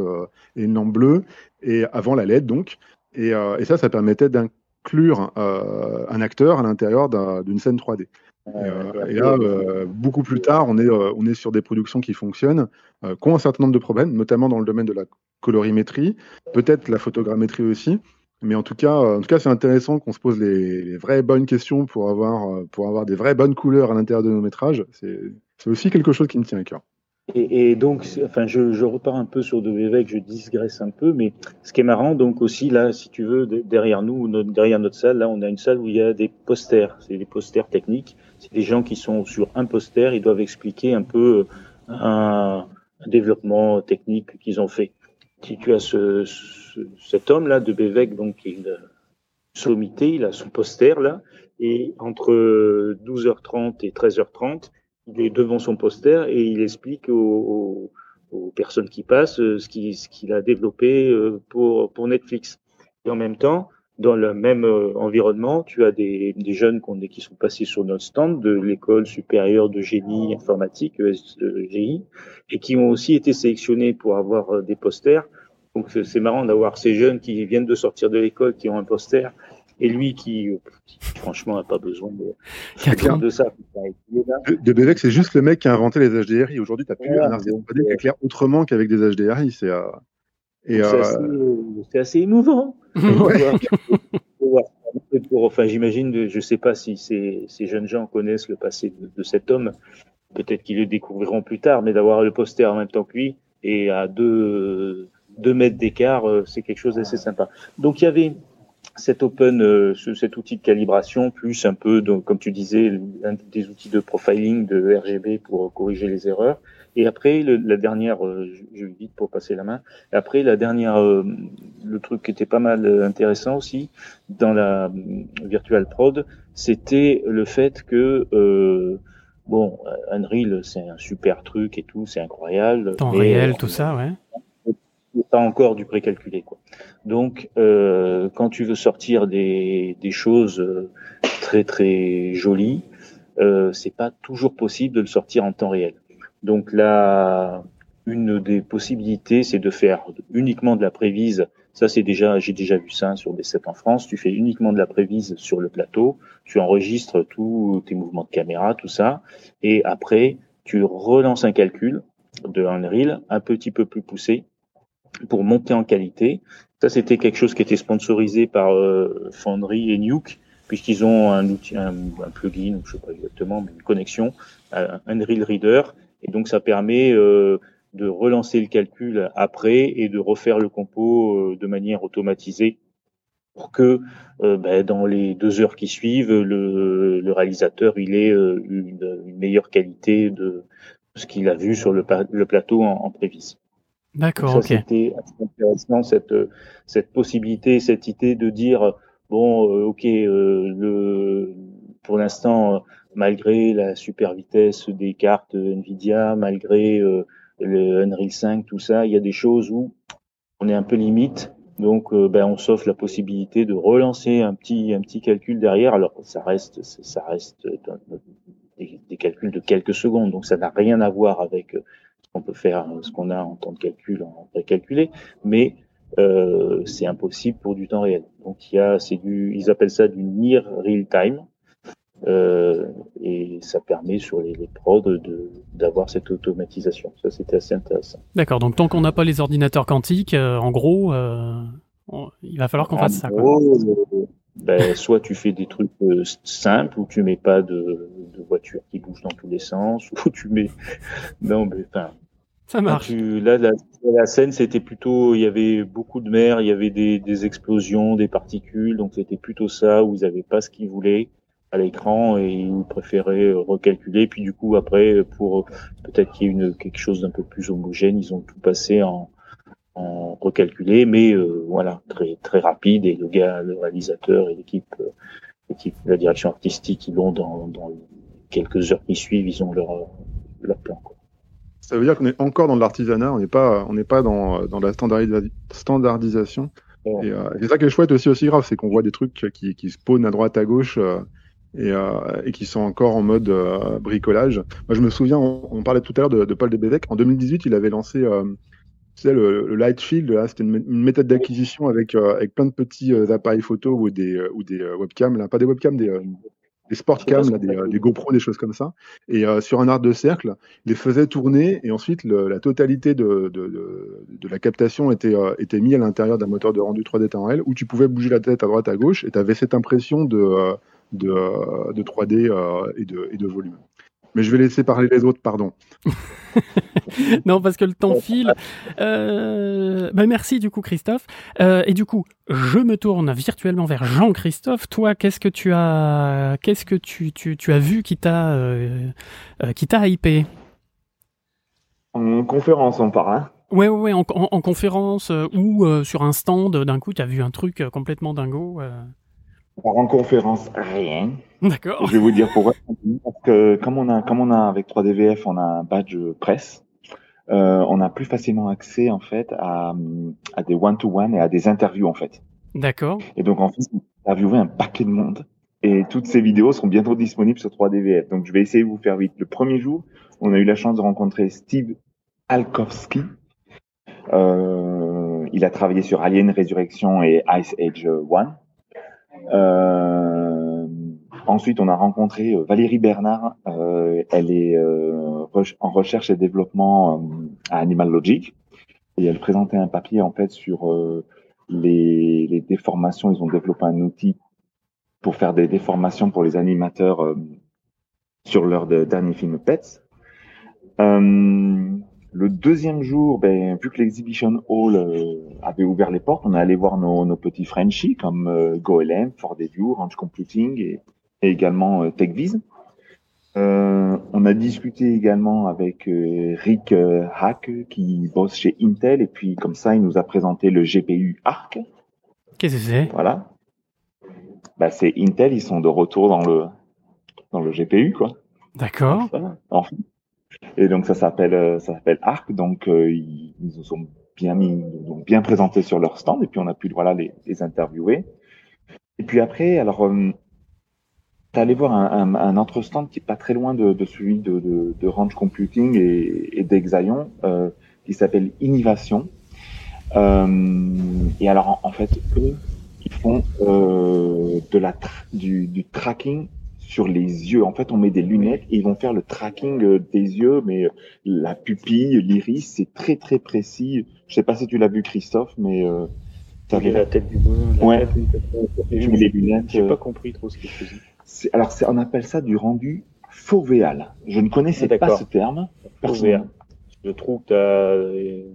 [0.57, 1.25] et une lampe bleue,
[1.63, 2.77] et avant la LED donc.
[3.15, 7.09] Et, et ça, ça permettait d'inclure un acteur à l'intérieur
[7.45, 8.09] d'une scène 3D.
[8.55, 12.01] Euh, et là, euh, beaucoup plus tard, on est, euh, on est sur des productions
[12.01, 12.69] qui fonctionnent,
[13.03, 15.05] qui ont un certain nombre de problèmes, notamment dans le domaine de la
[15.41, 16.17] colorimétrie,
[16.55, 17.99] peut-être la photogrammétrie aussi.
[18.43, 21.23] Mais en tout cas, en tout cas, c'est intéressant qu'on se pose les, les, vraies
[21.23, 24.85] bonnes questions pour avoir, pour avoir des vraies bonnes couleurs à l'intérieur de nos métrages.
[24.93, 26.83] C'est aussi quelque chose qui me tient à cœur.
[27.39, 31.13] Et, donc, enfin, je, je, repars un peu sur De Vevec, je digresse un peu,
[31.13, 34.97] mais ce qui est marrant, donc aussi là, si tu veux, derrière nous, derrière notre
[34.97, 37.69] salle, là, on a une salle où il y a des posters, c'est des posters
[37.69, 41.47] techniques, c'est des gens qui sont sur un poster, ils doivent expliquer un peu
[41.89, 42.67] un,
[43.01, 44.93] un développement technique qu'ils ont fait.
[45.43, 48.79] Si tu as ce, ce cet homme là de Bévec, donc il
[49.53, 51.21] sommité, il a son poster là,
[51.59, 52.33] et entre
[53.05, 54.71] 12h30 et 13h30
[55.07, 57.91] il est devant son poster et il explique aux,
[58.55, 62.59] personnes qui passent euh, ce qu'il a développé euh, pour, Netflix.
[63.05, 67.21] Et en même temps, dans le même euh, environnement, tu as des, des jeunes qui
[67.21, 72.03] sont passés sur notre stand de l'école supérieure de génie informatique, ESGI,
[72.51, 75.25] et qui ont aussi été sélectionnés pour avoir des posters.
[75.75, 78.85] Donc c'est marrant d'avoir ces jeunes qui viennent de sortir de l'école, qui ont un
[78.85, 79.33] poster,
[79.79, 80.59] et lui qui,
[81.17, 82.35] franchement, n'a pas besoin de,
[83.19, 83.53] de ça.
[84.49, 86.59] De, de c'est juste le mec qui a inventé les HDRI.
[86.61, 87.51] Aujourd'hui, tu n'as plus un qui
[87.93, 89.51] éclaire autrement qu'avec des HDRI.
[89.51, 89.83] C'est, euh,
[90.65, 90.81] Et
[91.91, 92.77] c'est assez, émouvant.
[95.35, 99.51] enfin, j'imagine, je ne sais pas si ces, jeunes gens connaissent le passé de, cet
[99.51, 99.73] homme.
[100.35, 103.37] Peut-être qu'ils le découvriront plus tard, mais d'avoir le poster en même temps que lui
[103.63, 105.09] et à deux,
[105.39, 107.49] deux mètres d'écart, c'est quelque chose d'assez sympa.
[107.79, 108.35] Donc il y avait
[108.97, 113.35] cet open, euh, cet outil de calibration, plus un peu, donc, comme tu disais, un
[113.53, 116.59] des outils de profiling de RGB pour corriger les erreurs.
[116.97, 119.83] Et après, la dernière, euh, je, vite pour passer la main.
[120.13, 121.27] Après, la dernière, euh,
[121.85, 123.91] le truc qui était pas mal intéressant aussi
[124.31, 124.91] dans la
[125.45, 128.27] Virtual Prod, c'était le fait que
[129.47, 129.79] bon,
[130.11, 132.97] Unreal, c'est un super truc et tout, c'est incroyable.
[132.97, 134.13] Temps réel, tout ça, ouais
[135.25, 136.43] pas encore du précalculé.
[136.43, 136.59] Quoi.
[137.05, 140.91] Donc, euh, quand tu veux sortir des, choses euh,
[141.41, 142.83] très très jolies,
[143.39, 145.95] euh, c'est pas toujours possible de le sortir en temps réel.
[146.43, 147.65] Donc là,
[148.07, 151.47] une des possibilités, c'est de faire uniquement de la prévise.
[151.73, 154.07] Ça, c'est déjà, j'ai déjà vu ça sur des sets en France.
[154.07, 156.19] Tu fais uniquement de la prévise sur le plateau.
[156.45, 159.23] Tu enregistres tous tes mouvements de caméra, tout ça,
[159.63, 162.03] et après, tu relances un calcul
[162.47, 164.45] de Unreal un petit peu plus poussé
[165.29, 166.41] pour monter en qualité.
[166.81, 170.39] Ça, c'était quelque chose qui était sponsorisé par euh, Foundry et Nuke,
[170.69, 171.95] puisqu'ils ont un outil, un,
[172.35, 174.35] plugin, je sais pas exactement, mais une connexion,
[174.73, 175.83] un Unreal Reader,
[176.23, 177.59] et donc ça permet euh,
[177.95, 182.79] de relancer le calcul après et de refaire le compo euh, de manière automatisée
[183.55, 184.01] pour que
[184.39, 189.71] ben, dans les deux heures qui suivent, le, le réalisateur il ait une, une, meilleure
[189.71, 190.65] qualité de
[191.15, 193.57] ce qu'il a vu sur le, le plateau en, en prévis.
[194.17, 194.65] D'accord, ok.
[194.65, 196.35] C'était intéressant cette
[196.87, 198.95] cette possibilité, cette idée de dire
[199.29, 201.55] bon, euh, ok, euh, le
[202.03, 207.27] pour l'instant, malgré la super vitesse des cartes Nvidia, malgré euh,
[207.59, 209.95] le Unreal 5, tout ça, il y a des choses où
[210.61, 211.53] on est un peu limite.
[211.79, 215.93] Donc, ben, on s'offre la possibilité de relancer un petit un petit calcul derrière.
[215.93, 217.67] Alors, ça reste ça reste
[218.79, 221.77] des, des calculs de quelques secondes, donc ça n'a rien à voir avec
[222.37, 225.11] on peut faire ce qu'on a en temps de calcul, en précalculé,
[225.45, 225.77] mais
[226.19, 228.25] euh, c'est impossible pour du temps réel.
[228.45, 231.45] Donc il y a, c'est du, ils appellent ça du near real time,
[232.27, 232.87] euh,
[233.21, 237.13] et ça permet sur les, les prods de, d'avoir cette automatisation.
[237.23, 238.21] Ça c'était assez intéressant.
[238.35, 238.61] D'accord.
[238.61, 241.13] Donc tant qu'on n'a pas les ordinateurs quantiques, euh, en gros,
[242.43, 243.29] il va falloir qu'on fasse ça.
[244.57, 245.91] Ben, soit tu fais des trucs
[246.43, 250.31] simples où tu mets pas de, de voiture qui bouge dans tous les sens, ou
[250.31, 250.71] tu mets
[251.43, 252.13] non mais enfin
[252.67, 253.11] ça marche.
[253.11, 257.47] là, la, scène, c'était plutôt, il y avait beaucoup de mer, il y avait des,
[257.47, 261.29] explosions, des particules, donc c'était plutôt ça où ils n'avaient pas ce qu'ils voulaient
[261.73, 264.27] à l'écran et ils préféraient recalculer.
[264.27, 265.67] Puis du coup, après, pour
[266.05, 269.03] peut-être qu'il y ait une, quelque chose d'un peu plus homogène, ils ont tout passé
[269.03, 269.31] en,
[269.95, 273.07] en recalculé, mais euh, voilà, très très rapide.
[273.07, 275.11] Et le gars, le réalisateur et l'équipe, euh,
[275.69, 277.93] l'équipe, la direction artistique, ils l'ont dans, dans
[278.51, 280.09] quelques heures qui suivent, ils ont leur
[280.61, 281.01] leur plan.
[281.03, 281.16] Quoi.
[281.87, 284.67] Ça veut dire qu'on est encore dans l'artisanat, on n'est pas, on n'est pas dans,
[284.67, 286.71] dans la standardisation.
[287.23, 289.33] Et euh, c'est ça qui est chouette aussi, aussi grave, c'est qu'on voit des trucs
[289.53, 291.21] qui, qui spawnent à droite, à gauche, euh,
[291.79, 294.59] et, euh, et, qui sont encore en mode euh, bricolage.
[294.89, 297.05] Moi, je me souviens, on, parlait tout à l'heure de, de, Paul Debevec.
[297.09, 298.43] En 2018, il avait lancé euh,
[299.15, 300.29] tu sais, le, le Lightfield.
[300.29, 304.63] Là, c'était une, méthode d'acquisition avec, avec plein de petits appareils photo ou des, ou
[304.63, 306.11] des webcams, là, pas des webcams, des,
[306.89, 308.95] des sportcams, là, des, euh, des, GoPro, des choses comme ça.
[309.29, 312.61] Et euh, sur un arc de cercle, il les faisait tourner et ensuite le, la
[312.61, 316.73] totalité de, de, de, de, la captation était, euh, était mise à l'intérieur d'un moteur
[316.73, 319.25] de rendu 3D temps réel où tu pouvais bouger la tête à droite à gauche
[319.25, 320.75] et tu avais cette impression de, euh,
[321.13, 323.77] de, de 3D et, de, et de volume.
[324.37, 325.73] Mais je vais laisser parler les autres, pardon.
[327.47, 328.53] non, parce que le temps file.
[329.01, 331.27] Euh, bah merci du coup, Christophe.
[331.59, 334.91] Euh, et du coup, je me tourne virtuellement vers Jean-Christophe.
[334.91, 339.09] Toi, qu'est-ce que tu as, qu'est-ce que tu, tu, tu as vu qui t'a, euh,
[339.63, 340.45] euh qui t'a hypé?
[342.13, 343.39] En conférence, on parle.
[343.39, 346.77] Hein ouais, ouais, ouais, en, en, en conférence euh, ou euh, sur un stand.
[346.77, 348.83] D'un coup, tu as vu un truc complètement dingo.
[349.83, 351.31] En conférence, rien.
[351.63, 352.07] D'accord.
[352.07, 352.73] Je vais vous dire pourquoi.
[353.25, 356.85] Parce que comme on a, comme on a avec 3DVF, on a un badge presse.
[357.49, 359.95] Euh, on a plus facilement accès en fait à,
[360.55, 362.43] à des one-to-one et à des interviews en fait.
[362.75, 363.19] D'accord.
[363.37, 363.83] Et donc en fait,
[364.25, 365.47] interviewé un paquet de monde.
[365.83, 368.29] Et toutes ces vidéos seront bientôt disponibles sur 3DVF.
[368.31, 369.33] Donc je vais essayer de vous faire vite.
[369.39, 370.05] Le premier jour,
[370.41, 371.95] on a eu la chance de rencontrer Steve
[372.49, 373.23] Alkowski.
[374.33, 378.57] Euh, il a travaillé sur Alien Resurrection et Ice Age One.
[379.53, 380.46] Euh,
[381.47, 383.57] ensuite, on a rencontré euh, Valérie Bernard.
[383.67, 384.77] Euh, elle est
[385.81, 387.23] en recherche et développement
[387.71, 388.55] à Animal Logic.
[389.17, 390.93] et elle présentait un papier en fait sur
[391.69, 393.33] les, les, déformations.
[393.33, 394.37] Ils ont développé un outil
[395.23, 397.35] pour faire des déformations pour les animateurs
[398.45, 400.03] sur leur dernier film Pets.
[402.39, 406.59] Le deuxième jour, ben, vu que l'exhibition hall euh, avait ouvert les portes, on est
[406.59, 411.01] allé voir nos, nos petits Frenchies comme euh, GoLM, ForDeview, Range Computing et,
[411.43, 412.61] également euh, TechViz.
[413.57, 419.57] Euh, on a discuté également avec euh, Rick Hack qui bosse chez Intel et puis
[419.57, 421.79] comme ça il nous a présenté le GPU Arc.
[422.59, 423.05] Qu'est-ce que c'est?
[423.13, 423.49] Voilà.
[424.77, 426.67] Bah, c'est Intel, ils sont de retour dans le
[427.51, 428.33] dans le GPU quoi.
[428.75, 429.31] D'accord.
[429.71, 429.97] Enfin,
[430.77, 432.53] et donc ça s'appelle ça s'appelle Arc.
[432.53, 436.67] Donc ils, nous ont bien mis, ont bien présenté sur leur stand et puis on
[436.67, 438.27] a pu voilà les, les interviewer.
[439.19, 440.11] Et puis après, alors
[441.57, 444.05] t'es allé voir un, un, un, autre stand qui est pas très loin de, de
[444.05, 447.71] celui de, de, de, Range Computing et, et d'Exaion, euh,
[448.05, 449.27] qui s'appelle Innovation.
[450.17, 450.87] Euh,
[451.41, 452.55] et alors en, en, fait eux,
[453.07, 454.95] ils font euh, de la
[455.33, 457.65] du, du tracking sur les yeux.
[457.65, 460.85] En fait, on met des lunettes et ils vont faire le tracking des yeux, mais
[461.25, 464.05] la pupille, l'iris, c'est très très précis.
[464.29, 466.05] Je sais pas si tu l'as vu, Christophe, mais euh,
[466.69, 467.57] t'avais la tête du bout.
[467.81, 468.07] Ouais.
[469.69, 471.01] J'ai pas compris trop ce qu'il faisait.
[471.53, 474.15] Alors, on appelle ça du rendu fovéal.
[474.27, 475.69] Je ne connaissais ah, pas ce terme.
[476.05, 476.49] Fovéal.
[477.05, 478.47] Je trouve que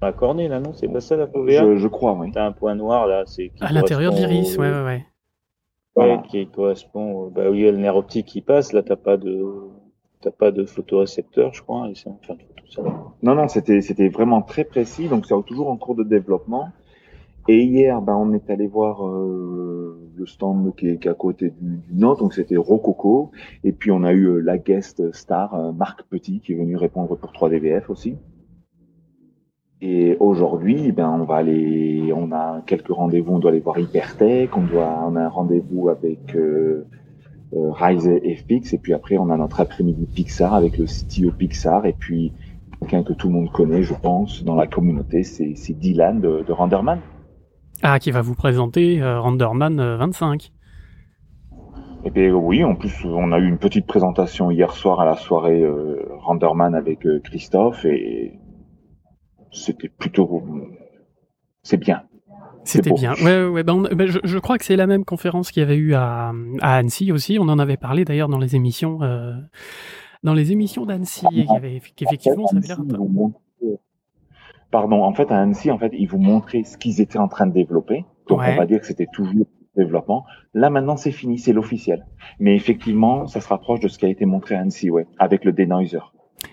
[0.00, 0.72] t'as un cornet là, non?
[0.74, 2.30] C'est pas ça la fovéal je, je crois, oui.
[2.32, 5.06] T'as un point noir là, c'est à l'intérieur de l'iris, ouais, ouais, ouais.
[5.94, 6.18] Voilà.
[6.18, 9.16] qui correspond, bah oui, il y a le nerf optique qui passe, là t'as pas
[9.16, 9.46] de,
[10.20, 12.82] t'as pas de photorécepteur, je crois, et c'est enfin tout ça.
[13.22, 16.68] Non, non, c'était, c'était vraiment très précis, donc c'est toujours en cours de développement.
[17.48, 21.76] Et hier, ben, on est allé voir euh, le stand qui est, à côté du,
[21.76, 23.30] du nôtre, donc c'était Rococo.
[23.64, 26.76] Et puis on a eu euh, la guest star, euh, Marc Petit, qui est venu
[26.76, 28.16] répondre pour 3DVF aussi.
[29.80, 34.56] Et aujourd'hui, ben, on va aller, on a quelques rendez-vous, on doit aller voir Hypertech,
[34.56, 36.34] on a un rendez-vous avec
[37.52, 41.92] Rise FX, et puis après, on a notre après-midi Pixar avec le CTO Pixar, et
[41.92, 42.32] puis
[42.80, 47.00] quelqu'un que tout le monde connaît, je pense, dans la communauté, c'est Dylan de, Renderman.
[47.82, 50.52] Ah, qui va vous présenter euh, Renderman 25.
[52.06, 55.16] Et puis oui, en plus, on a eu une petite présentation hier soir à la
[55.16, 58.38] soirée euh, Renderman avec euh, Christophe, et
[59.50, 60.44] c'était plutôt,
[61.64, 62.04] c'est bien.
[62.62, 63.14] C'était bien.
[63.14, 65.76] Ouais, ouais, ben, ben je, je, crois que c'est la même conférence qu'il y avait
[65.76, 67.38] eu à, à, Annecy aussi.
[67.40, 69.34] On en avait parlé d'ailleurs dans les émissions, euh,
[70.22, 71.26] dans les émissions d'Annecy,
[71.96, 72.78] qu'effectivement, ça avait l'air.
[74.70, 75.02] Pardon.
[75.02, 77.52] En fait, à Annecy, en fait, ils vous montraient ce qu'ils étaient en train de
[77.52, 78.04] développer.
[78.28, 78.52] Donc, ouais.
[78.54, 80.24] on va dire que c'était toujours développement.
[80.54, 82.06] Là, maintenant, c'est fini, c'est l'officiel.
[82.40, 85.44] Mais effectivement, ça se rapproche de ce qui a été montré à Annecy, ouais, avec
[85.44, 85.98] le denoiser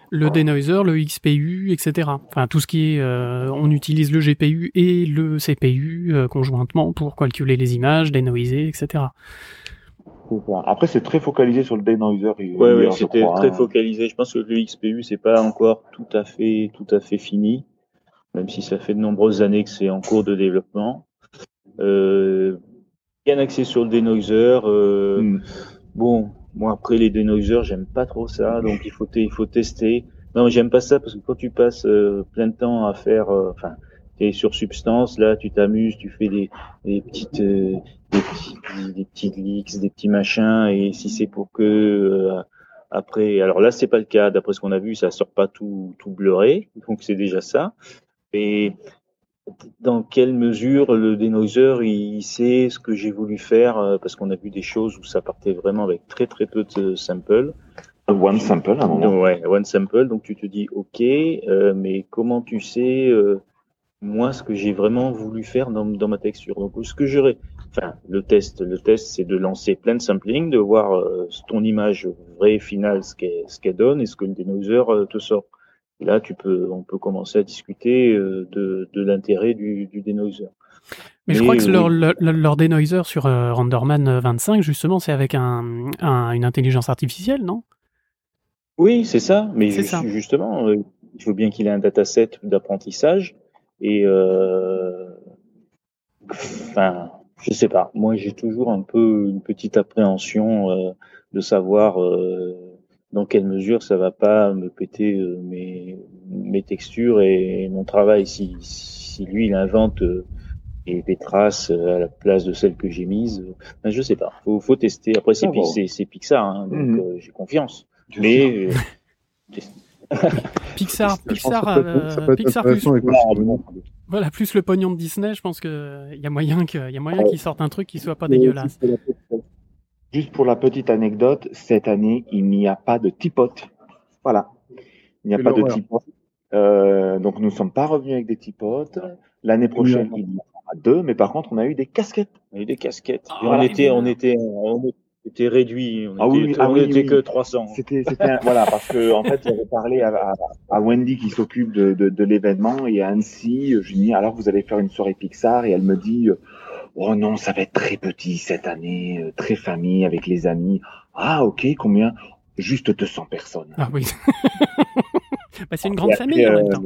[0.10, 2.10] le denoiser, le XPU, etc.
[2.28, 6.94] Enfin, tout ce qui est, euh, on utilise le GPU et le CPU euh, conjointement
[6.94, 9.06] pour calculer les images, denoiser, etc.
[10.66, 12.30] Après, c'est très focalisé sur le denoiser.
[12.56, 13.54] Ouais, ouais c'était très hein.
[13.54, 14.08] focalisé.
[14.08, 17.66] Je pense que le XPU, c'est pas encore tout à fait, tout à fait fini,
[18.34, 21.06] même si ça fait de nombreuses années que c'est en cours de développement.
[21.80, 22.58] Euh,
[23.26, 24.60] bien axé sur le denoiser.
[24.64, 25.44] Euh, mm.
[25.96, 30.06] Bon, moi, après les denoisers, j'aime pas trop ça, donc il faut, il faut tester.
[30.36, 33.30] Non, j'aime pas ça parce que quand tu passes euh, plein de temps à faire,
[33.30, 33.76] euh, enfin,
[34.18, 36.50] t'es sur substance, là, tu t'amuses, tu fais des,
[36.86, 37.76] des petites, euh,
[38.12, 42.42] des petits, des petites leaks, des petits machins, et si c'est pour que euh,
[42.90, 44.30] après, alors là, c'est pas le cas.
[44.32, 47.74] D'après ce qu'on a vu, ça sort pas tout, tout bleuré, donc c'est déjà ça.
[48.34, 48.74] Et
[49.80, 54.32] dans quelle mesure le denoiser il sait ce que j'ai voulu faire euh, parce qu'on
[54.32, 57.54] a vu des choses où ça partait vraiment avec très très peu de samples.
[58.08, 59.22] One sample, à un moment.
[59.22, 60.08] Ouais, one sample.
[60.08, 63.42] Donc tu te dis, ok, euh, mais comment tu sais euh,
[64.02, 66.56] moi ce que j'ai vraiment voulu faire dans, dans ma texture?
[66.56, 67.38] Donc ce que j'aurais,
[67.70, 71.64] enfin le test, le test c'est de lancer plein de sampling, de voir euh, ton
[71.64, 75.46] image vraie finale ce qu'elle ce donne et ce que le denoiser euh, te sort.
[76.00, 80.02] Et là, tu peux, on peut commencer à discuter euh, de, de l'intérêt du, du
[80.02, 80.48] denoiser.
[81.28, 86.32] Mais, je crois que leur, leur, sur euh, Renderman 25, justement, c'est avec un, un,
[86.32, 87.64] une intelligence artificielle, non?
[88.78, 89.50] Oui, c'est ça.
[89.56, 90.02] Mais ju ça.
[90.06, 90.84] justement, euh,
[91.16, 93.36] il faut bien qu'il ait un dataset d'apprentissage.
[93.80, 95.10] Et euh,
[96.30, 97.92] enfin, je sais pas.
[97.94, 100.92] Moi, j'ai toujours un peu une petite appréhension euh,
[101.34, 101.98] de savoir
[103.14, 105.98] dans quelle mesure ça va pas me péter euh, mes,
[106.30, 110.26] mes textures et mon travail si, si lui il invente euh,
[110.86, 113.46] des traces euh, à la place de celles que j'ai mises
[113.84, 115.64] ben, je sais pas faut, faut tester après c'est ah bon.
[115.64, 117.20] c'est Pixar hein, donc mm -hmm.
[117.20, 117.88] j'ai confiance
[118.20, 118.70] mais
[120.76, 123.04] Pixar, Pixar, que euh, Pixar plus, avec
[124.08, 127.00] Voilà, plus le pognon de Disney, je pense qu'il y a moyen que, y a
[127.00, 127.30] moyen Ouais.
[127.30, 128.80] qu'ils sortent un truc qui soit pas dégueulasse.
[130.14, 133.68] Juste pour la petite- anecdote, cette année, il n'y a pas de tipote.
[134.24, 134.50] Voilà.
[135.26, 136.04] Il n'y a pas de tipote.
[136.54, 139.00] Euh, donc nous ne sommes pas revenus avec des tipotes.
[139.44, 142.30] L'année prochaine, il y en aura deux, mais par contre, on a eu des casquettes.
[142.52, 143.28] On a eu des casquettes.
[143.30, 144.84] Ah, on était, on était, on
[145.26, 146.08] était réduits.
[146.08, 147.06] On Ah était, oui, ah on oui, était oui.
[147.08, 147.68] que 300.
[147.76, 150.34] C'était, c'était un- voilà, parce que en fait, j'avais parlé à, à-
[150.70, 153.72] à Wendy qui s'occupe de, de, de l'événement et à Annecy.
[153.82, 156.40] Je lui dis alors vous allez faire une soirée Pixar et elle me dit euh,
[156.96, 160.82] oh non, ça va être très petit cette année, euh, très famille avec les amis.
[161.14, 162.14] Ah ok, combien?
[162.58, 163.74] Juste 200 personnes.
[163.78, 164.06] Ah oui.
[165.70, 166.84] bah, c'est une grande après, famille en même euh, temps.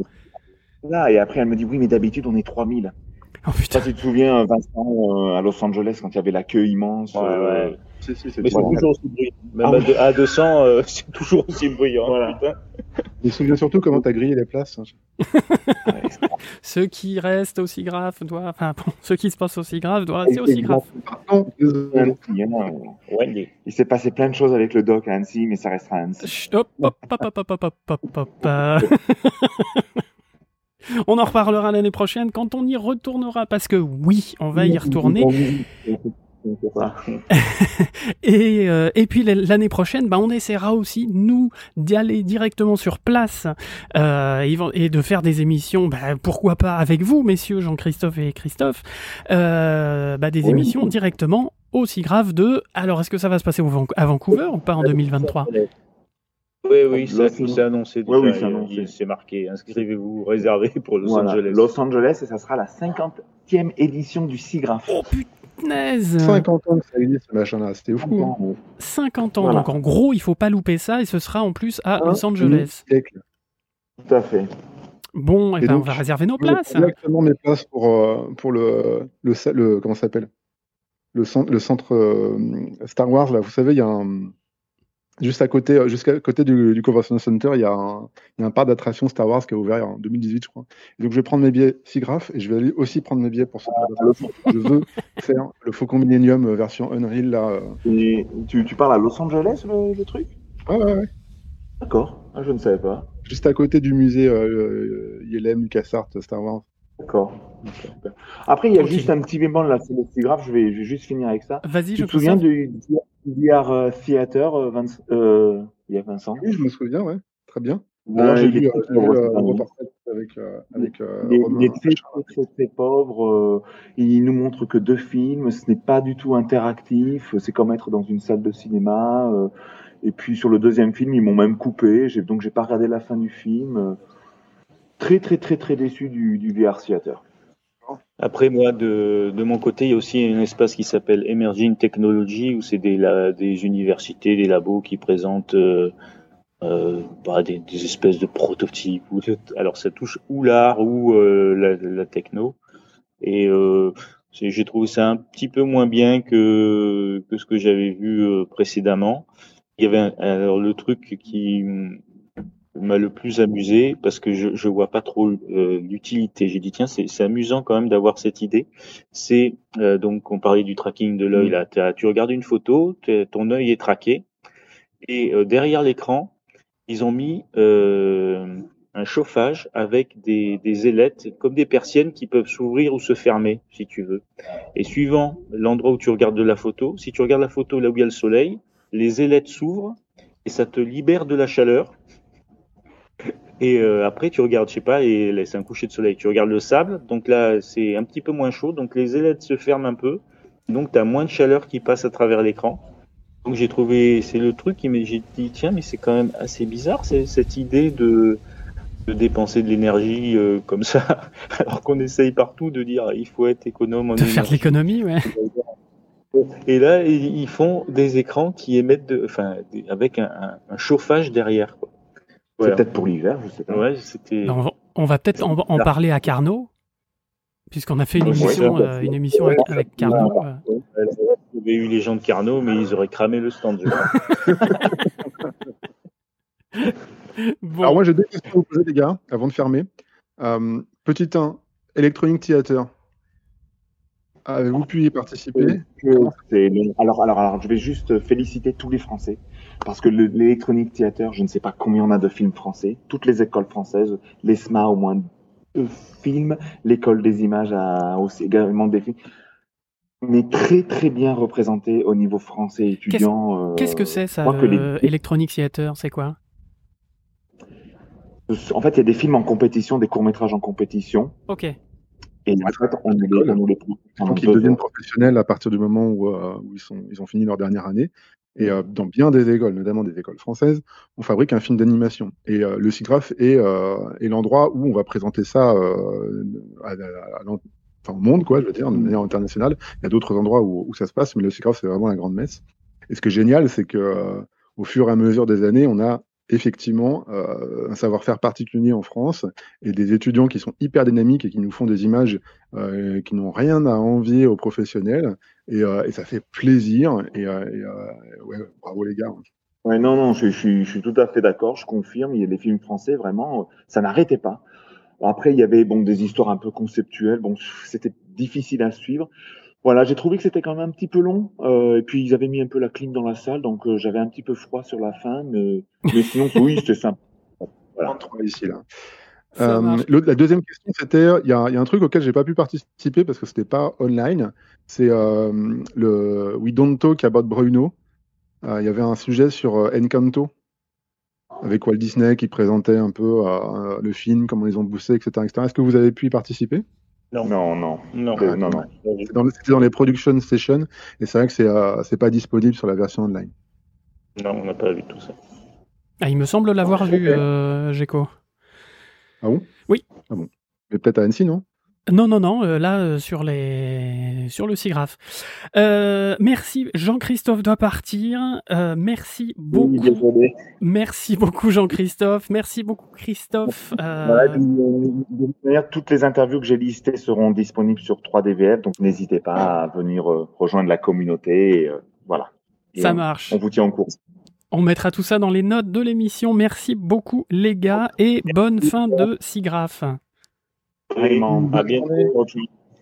[0.83, 2.93] Là, et après, elle me dit oui, mais d'habitude, on est 3000.
[3.47, 3.79] Oh putain.
[3.79, 6.67] Ça, tu te souviens, Vincent, euh, à Los Angeles, quand il y avait la queue
[6.67, 7.13] immense.
[7.13, 7.77] Ouais, euh, ouais.
[8.01, 8.75] Si, si, c'est Mais c'est Voilà.
[8.75, 9.31] toujours aussi bruyant.
[9.53, 9.85] Même Ah à, oui.
[9.85, 12.07] deux- à 200, euh, c'est toujours aussi bruyant.
[12.07, 12.33] Voilà.
[12.33, 12.53] putain.
[13.23, 14.77] Je me souviens surtout comment t'as grillé les places.
[14.77, 14.83] hein.
[15.87, 16.01] ouais,
[16.61, 20.25] Ceux qui restent aussi graves doivent, enfin bon, ceux qui se passent aussi graves doivent
[20.25, 20.83] rester aussi graves.
[21.29, 21.45] Hein.
[23.65, 25.99] Il s'est passé plein de choses avec le doc à Annecy, mais ça restera à
[26.03, 26.27] Annecy.
[26.27, 28.29] Chut, hop, hop, hop, hop, hop, hop, hop, hop, hop.
[28.45, 28.79] Euh,
[31.07, 34.77] On en reparlera l'année prochaine quand on y retournera, parce que oui, on va y
[34.77, 35.25] retourner.
[38.23, 42.99] Et, euh, et puis l'année prochaine, bah, on essaiera aussi, nous, d'y aller directement sur
[42.99, 43.47] place
[43.97, 48.83] euh, et de faire des émissions, bah, pourquoi pas avec vous, messieurs Jean-Christophe et Christophe,
[49.31, 50.51] euh, bah, des Oui.
[50.51, 52.63] émissions directement aussi graves de...
[52.73, 53.61] Alors, est-ce que ça va se passer
[53.97, 55.47] à Vancouver ou pas en 2023
[56.69, 58.03] Oui, oui, ça, Los- c'est annoncé.
[58.03, 58.85] Déjà, oui, c'est annoncé.
[58.87, 59.49] C'est marqué.
[59.49, 61.51] Inscrivez-vous, réservé pour Los Voilà, Angeles.
[61.55, 64.89] Los Angeles, et ça sera la 50e édition du SIGGRAPH.
[64.91, 65.01] Oh
[65.57, 67.73] punaise 50 ans que ça existe, ce machin-là.
[67.73, 68.23] C'était fou.
[68.39, 68.53] Hein.
[68.79, 69.59] 50 ans, Voilà.
[69.59, 72.09] donc en gros, il faut pas louper ça, et ce sera en plus à Un
[72.11, 72.83] Los Angeles.
[72.87, 73.19] siècle.
[74.07, 74.45] Tout à fait.
[75.15, 76.75] Bon, et Et ben, on va réserver nos places.
[76.75, 80.29] Exactement mes places pour, euh, pour le, le, comment ça s'appelle?
[81.13, 82.37] Le centre, le centre euh,
[82.85, 84.31] Star Wars, là, vous savez, il y a un.
[85.19, 88.07] Juste à côté, euh, jusqu'à côté du, du Convention Center, il y, a un,
[88.37, 90.65] il y a un parc d'attractions Star Wars qui a ouvert en 2018, je crois.
[90.99, 93.29] Et donc, je vais prendre mes billets SIGGRAPH et je vais aller aussi prendre mes
[93.31, 94.29] billets pour ce parc d'attractions.
[94.45, 94.81] Je veux
[95.19, 97.49] faire le Faucon Millennium euh, version Unreal, là.
[97.49, 97.61] euh.
[97.85, 100.27] Et tu, tu parles à Los Angeles, le, le truc?
[100.69, 101.07] Ouais, ouais, ouais.
[101.81, 102.23] D'accord.
[102.35, 103.07] Ah, je ne savais pas.
[103.23, 106.63] Juste à côté du musée euh, ILM, LucasArts, Star Wars.
[106.99, 107.33] D'accord.
[108.47, 110.45] Après, il y a juste un petit bémol là, c'est le SIGGRAPH.
[110.45, 111.61] Je vais, je vais juste finir avec ça.
[111.65, 112.71] Vas-y, je te souviens souviens du,
[113.25, 117.01] du VR euh, Theater, euh, Vince- euh, il y a Vincent Oui, je me souviens,
[117.01, 117.17] ouais.
[117.47, 117.83] Très bien.
[118.07, 121.59] J'ai il est vu, avec, euh, avec euh, Il est, Romain.
[121.59, 123.27] il est très, très, très, très pauvre.
[123.33, 123.63] euh,
[123.97, 125.51] il nous montre que deux films.
[125.51, 127.35] Ce n'est pas du tout interactif.
[127.37, 129.29] C'est comme être dans une salle de cinéma.
[129.33, 129.49] euh,
[130.03, 132.07] et puis sur le deuxième film, ils m'ont même coupé.
[132.07, 133.97] J'ai, donc j'ai pas regardé la fin du film.
[134.97, 137.23] Très, très, très, très déçu du, du VR Theater.
[138.19, 141.77] Après, moi, de, de mon côté, il y a aussi un espace qui s'appelle Emerging
[141.77, 142.97] Technology, où c'est des,
[143.37, 145.91] des universités, des labos qui présentent euh,
[146.63, 149.03] euh, bah, des, des espèces de prototypes.
[149.55, 152.55] Alors, ça touche ou l'art ou euh, la, la techno.
[153.21, 153.93] Et euh,
[154.31, 158.45] j'ai trouvé ça un petit peu moins bien que, que ce que j'avais vu euh,
[158.45, 159.27] précédemment.
[159.77, 161.63] Il y avait alors le truc qui
[162.79, 166.47] m'a le plus amusé parce que je, je vois pas trop euh, l'utilité.
[166.47, 168.67] J'ai dit tiens c'est amusant quand même d'avoir cette idée.
[169.11, 171.65] C'est euh, donc on parlait du tracking de l'œil là.
[171.65, 172.97] T'as- Tu regardes une photo,
[173.31, 174.23] ton œil est traqué
[175.07, 176.33] et euh, derrière l'écran
[176.87, 178.59] ils ont mis euh,
[178.93, 183.59] un chauffage avec des, des ailettes comme des persiennes qui peuvent s'ouvrir ou se fermer
[183.71, 184.21] si tu veux.
[184.75, 187.89] Et suivant l'endroit où tu regardes de la photo, si tu regardes la photo là
[187.89, 188.59] où il y a le soleil,
[188.93, 189.95] les ailettes s'ouvrent
[190.45, 191.91] et ça te libère de la chaleur.
[193.59, 196.15] Et euh, après, tu regardes, je sais pas, et c'est un coucher de soleil.
[196.15, 199.41] Tu regardes le sable, donc là, c'est un petit peu moins chaud, donc les ailettes
[199.41, 200.19] se ferment un peu,
[200.69, 202.79] donc tu as moins de chaleur qui passe à travers l'écran.
[203.45, 206.65] Donc j'ai trouvé, c'est le truc qui j'ai dit tiens, mais c'est quand même assez
[206.65, 208.37] bizarre, cette idée de
[209.07, 213.47] de dépenser de l'énergie euh, comme ça, alors qu'on essaye partout de dire il faut
[213.47, 215.15] être économe en De faire de l'économie, ouais.
[216.67, 219.55] Et là, ils font des écrans qui émettent, de, enfin,
[219.89, 221.77] avec un, un- un chauffage derrière.
[221.79, 221.86] Quoi.
[222.59, 222.75] Voilà.
[222.75, 223.77] C'est peut-être pour l'hiver, je sais pas.
[223.77, 224.43] Ouais, c'était.
[224.45, 226.69] Non, on va- on va peut-être en, en parler à Carnot,
[227.69, 228.81] puisqu'on a fait une émission, ouais.
[228.81, 230.43] euh, une émission avec, avec Carnot.
[230.43, 230.53] euh.
[231.53, 233.81] Il y avait eu les gens de Carnot, mais ils auraient cramé le stand.
[233.83, 234.57] je crois.
[237.61, 239.85] Bon, Alors moi j'ai deux questions à vous poser les gars, avant de fermer.
[240.41, 241.57] Euh, petit 1,
[241.95, 242.87] Electronic Theater.
[244.47, 245.81] Avez-vous pu y participer?
[246.97, 249.37] Alors, alors, alors, je vais juste féliciter tous les Français
[249.85, 252.97] parce que l'Electronic Theater, je ne sais pas combien on a de films français.
[253.09, 255.21] Toutes les écoles françaises, l'ESMA au moins
[255.75, 255.87] deux
[256.23, 259.17] films, l'école des images a aussi également des films
[260.21, 263.75] mais très très bien représenté au niveau français étudiant.
[263.75, 266.37] Qu'est-ce que c'est ça, euh, Electronic Theater C'est quoi?
[268.73, 271.31] En fait, il y a des films en compétition, des courts métrages en compétition.
[271.47, 271.65] Ok.
[272.47, 273.77] Et en fait, on, les, on les
[274.19, 277.25] Donc ils deviennent professionnels à partir du moment où, euh, où, ils, sont, ils ont
[277.25, 278.09] fini leur dernière année.
[278.55, 280.81] Et euh, dans bien des écoles, notamment des écoles françaises,
[281.17, 282.31] on fabrique un film d'animation.
[282.45, 287.43] Et le SIGGRAPH est, est l'endroit où on va présenter ça à, à,
[288.11, 289.77] au monde, quoi, je veux dire, de manière internationale.
[289.97, 292.07] Il y a d'autres endroits où, où, ça se passe, mais le SIGGRAPH, c'est vraiment
[292.07, 292.63] la grande messe.
[293.09, 294.41] Et ce qui est génial, c'est que euh,
[294.75, 299.01] au fur et à mesure des années, on a effectivement euh, un savoir-faire particulier en
[299.01, 299.45] France
[299.81, 302.39] et des étudiants qui sont hyper dynamiques et qui nous font des images
[302.73, 305.35] euh, qui n'ont rien à envier aux professionnels.
[305.67, 307.23] Et, euh, ça fait plaisir.
[307.35, 307.45] Et,
[308.81, 309.33] bravo les gars.
[309.83, 311.75] Ouais, non, non, je, suis tout à fait d'accord.
[311.75, 312.35] Je confirme.
[312.35, 314.63] Il y a des films français vraiment, ça n'arrêtait pas.
[315.21, 317.39] Après, il y avait bon des histoires un peu conceptuelles.
[317.39, 319.29] Bon, c'était difficile à suivre.
[319.83, 321.51] Voilà, j'ai trouvé que c'était quand même un petit peu long.
[321.61, 323.97] Euh, et puis ils avaient mis un peu la clim dans la salle, donc euh,
[323.97, 327.19] j'avais un petit peu froid sur la fin, mais, mais sinon oui, c'était sympa.
[327.95, 328.17] Voilà.
[328.43, 328.83] ici là.
[329.59, 332.53] Euh, la deuxième question, c'était, il y, y, a un truc auquel j'ai pas pu
[332.53, 334.51] participer parce que c'était pas online.
[334.85, 335.51] C'est euh,
[335.95, 337.93] le We Don't Talk About Bruno.
[338.65, 340.49] Euh, il y avait un sujet sur Encanto
[341.61, 345.29] avec Walt Disney qui présentait un peu euh, le film, comment ils ont boosté, etc.
[345.43, 345.65] etc.
[345.65, 346.83] Est-ce que vous avez pu y participer?
[347.33, 347.45] Non.
[347.45, 347.99] Non, non.
[348.13, 348.41] non.
[348.41, 348.83] Euh, non, non.
[349.03, 350.87] C'était dans, dans, les production sessions
[351.19, 353.51] et c'est vrai que c'est euh, pas disponible sur la version online.
[354.43, 355.33] Non, on n'a pas vu tout ça.
[356.21, 358.27] Ah, il me semble l'avoir vu, euh, Gecko.
[359.41, 359.61] Ah bon?
[359.89, 360.05] Oui.
[360.29, 360.47] Ah bon.
[360.91, 361.63] Mais peut-être à Annecy, non?
[362.11, 364.47] Non, non, non, euh, là, euh, sur, les...
[364.49, 365.17] sur le SIGRAPH.
[365.75, 368.39] Euh, merci, Jean-Christophe doit partir.
[368.71, 370.31] Euh, merci beaucoup.
[370.35, 372.49] Oui, merci beaucoup, Jean-Christophe.
[372.49, 373.93] Merci beaucoup, Christophe.
[374.27, 379.39] Voilà, de, manière, toutes les interviews que j'ai listées seront disponibles sur 3DVF, donc n'hésitez
[379.39, 380.25] pas à venir
[380.57, 381.83] rejoindre la communauté.
[381.83, 381.91] Et,
[382.27, 382.51] voilà.
[382.93, 383.53] Et Ça on, marche.
[383.53, 384.07] On vous tient en cours.
[384.71, 386.53] On mettra tout ça dans les notes de l'émission.
[386.53, 390.03] Merci beaucoup, les gars, et bonne fin de SIGRAPH.
[391.15, 391.69] Vraiment.
[391.73, 392.45] À bientôt.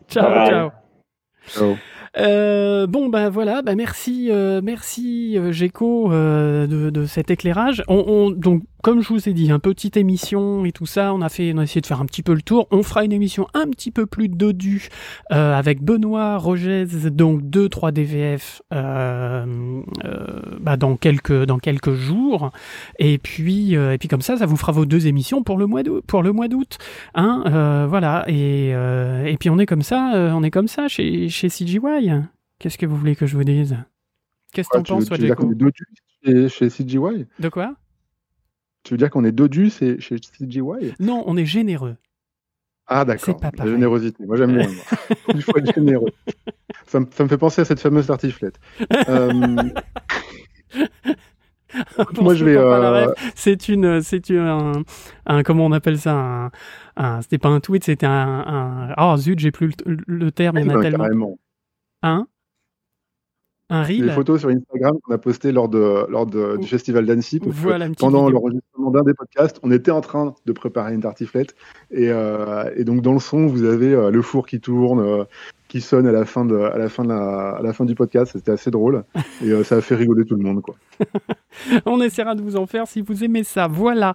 [0.08, 0.72] Ciao, ciao.
[1.48, 1.76] ciao.
[2.18, 7.84] Euh, bon ben voilà, bah merci, euh, merci euh, Géco euh, de, de, cet éclairage.
[7.90, 11.22] On, on, donc comme je vous ai dit, un petite émission et tout ça, on
[11.22, 12.68] a fait, on a essayé de faire un petit peu le tour.
[12.70, 14.90] On fera une émission un petit peu plus dodue
[15.32, 19.82] euh, avec Benoît Rogez, donc 2 3 DVF euh,
[20.60, 22.52] bah dans quelques dans quelques jours.
[23.00, 25.82] Et puis et puis comme ça, ça vous fera vos deux émissions pour le mois
[25.82, 26.78] d'août, pour le mois d'août,
[27.16, 27.88] hein.
[27.90, 28.24] voilà.
[28.28, 31.80] Et et puis on est comme ça, on est comme ça chez chez CGY.
[32.60, 33.78] Qu'est-ce que vous voulez que je vous dise?
[34.54, 35.18] Qu'est-ce que t'en penses, toi,
[36.24, 37.76] chez, chez CGY De quoi?
[38.86, 40.62] Tu veux dire qu'on est dodu chez CGY
[41.00, 41.98] Non, on est généreux.
[42.86, 44.24] Ah d'accord, la générosité.
[44.24, 44.70] Moi j'aime bien.
[45.34, 46.12] Il faut être généreux.
[46.86, 48.60] Ça me, ça me, fait penser à cette fameuse tartiflette.
[49.10, 49.58] euh...
[52.22, 52.56] Moi je vais.
[52.56, 53.12] Euh...
[53.34, 54.84] C'est une, c'est un,
[55.26, 56.52] un, comment on appelle ça
[57.22, 58.94] C'était pas un tweet, c'était un, un.
[59.00, 60.60] Oh zut, j'ai plus le, le terme.
[60.60, 61.04] Il y en a tellement.
[61.06, 61.40] Carrément.
[62.04, 62.28] Un
[63.70, 64.06] un reel.
[64.06, 67.40] Des photos sur Instagram qu'on a postées lors, de, lors de, du festival d'Annecy.
[67.44, 71.56] Voilà, pendant l'enregistrement d'un des podcasts, on était en train de préparer une tartiflette.
[71.92, 75.24] Et, euh, et donc, dans le son, vous avez euh, le four qui tourne, euh,
[75.68, 77.96] qui sonne à la fin, de, à la fin, de la, à la fin du
[77.96, 78.34] podcast.
[78.34, 79.04] C'était assez drôle.
[79.44, 80.62] Et ça a fait rigoler tout le monde.
[80.62, 80.76] Quoi.
[81.86, 83.68] on essaiera de vous en faire si vous aimez ça.
[83.68, 84.14] Voilà.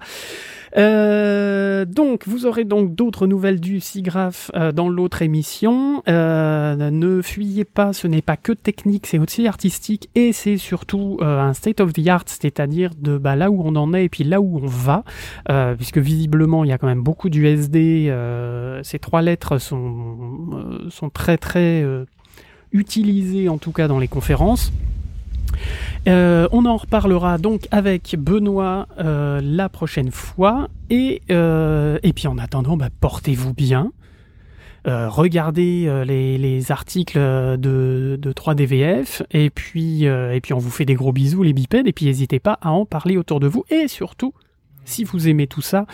[0.77, 6.03] Euh, donc, vous aurez donc d'autres nouvelles du SIGRAPH euh, dans l'autre émission.
[6.09, 11.19] Euh, ne fuyez pas, ce n'est pas que technique, c'est aussi artistique et c'est surtout
[11.21, 14.09] euh, un state of the art, c'est-à-dire de bah, là où on en est et
[14.09, 15.05] puis là où on va,
[15.77, 18.13] puisque visiblement il y a quand même beaucoup d'USD.
[18.83, 20.59] Ces trois lettres sont,
[20.89, 21.85] sont très très
[22.73, 24.73] utilisées en tout cas dans les conférences.
[26.09, 30.69] Euh, on en reparlera donc avec Benoît euh, la prochaine fois.
[30.89, 33.93] Et, euh, et puis en attendant, bah, portez-vous bien.
[34.87, 39.23] regardez les, les, articles de, de 3DVF.
[39.31, 41.87] Et puis, et puis on vous fait des gros bisous les bipèdes.
[41.87, 43.65] Et puis n'hésitez pas à en parler autour de vous.
[43.71, 44.33] Et surtout,
[44.85, 45.87] si vous aimez tout ça.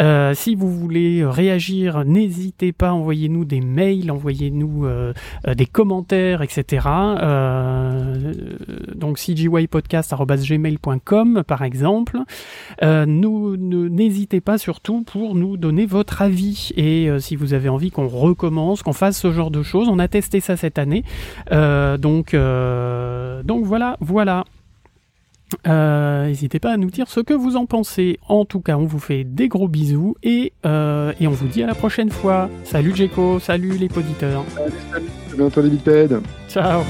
[0.00, 5.12] Euh, si vous voulez réagir, n'hésitez pas, envoyez-nous des mails, envoyez-nous euh,
[5.46, 6.88] euh, des commentaires, etc.
[8.94, 12.18] donc cgypodcast.gmail.com par exemple.
[12.82, 18.82] n'hésitez pas surtout pour nous donner votre avis et si vous avez envie qu'on recommence,
[18.82, 19.88] qu'on fasse ce genre de choses.
[19.88, 21.04] On a testé ça cette année.
[21.50, 24.44] donc, donc voilà, voilà.
[25.66, 28.18] Euh, n'hésitez pas à nous dire ce que vous en pensez.
[28.28, 31.62] En tout cas, on vous fait des gros bisous et, euh, et on vous dit
[31.62, 32.48] à la prochaine fois.
[32.64, 34.44] Salut Jeko, salut les poditeurs.
[34.54, 35.06] Salut, salut.
[35.32, 36.20] À bientôt les bipèdes.
[36.48, 36.82] Ciao.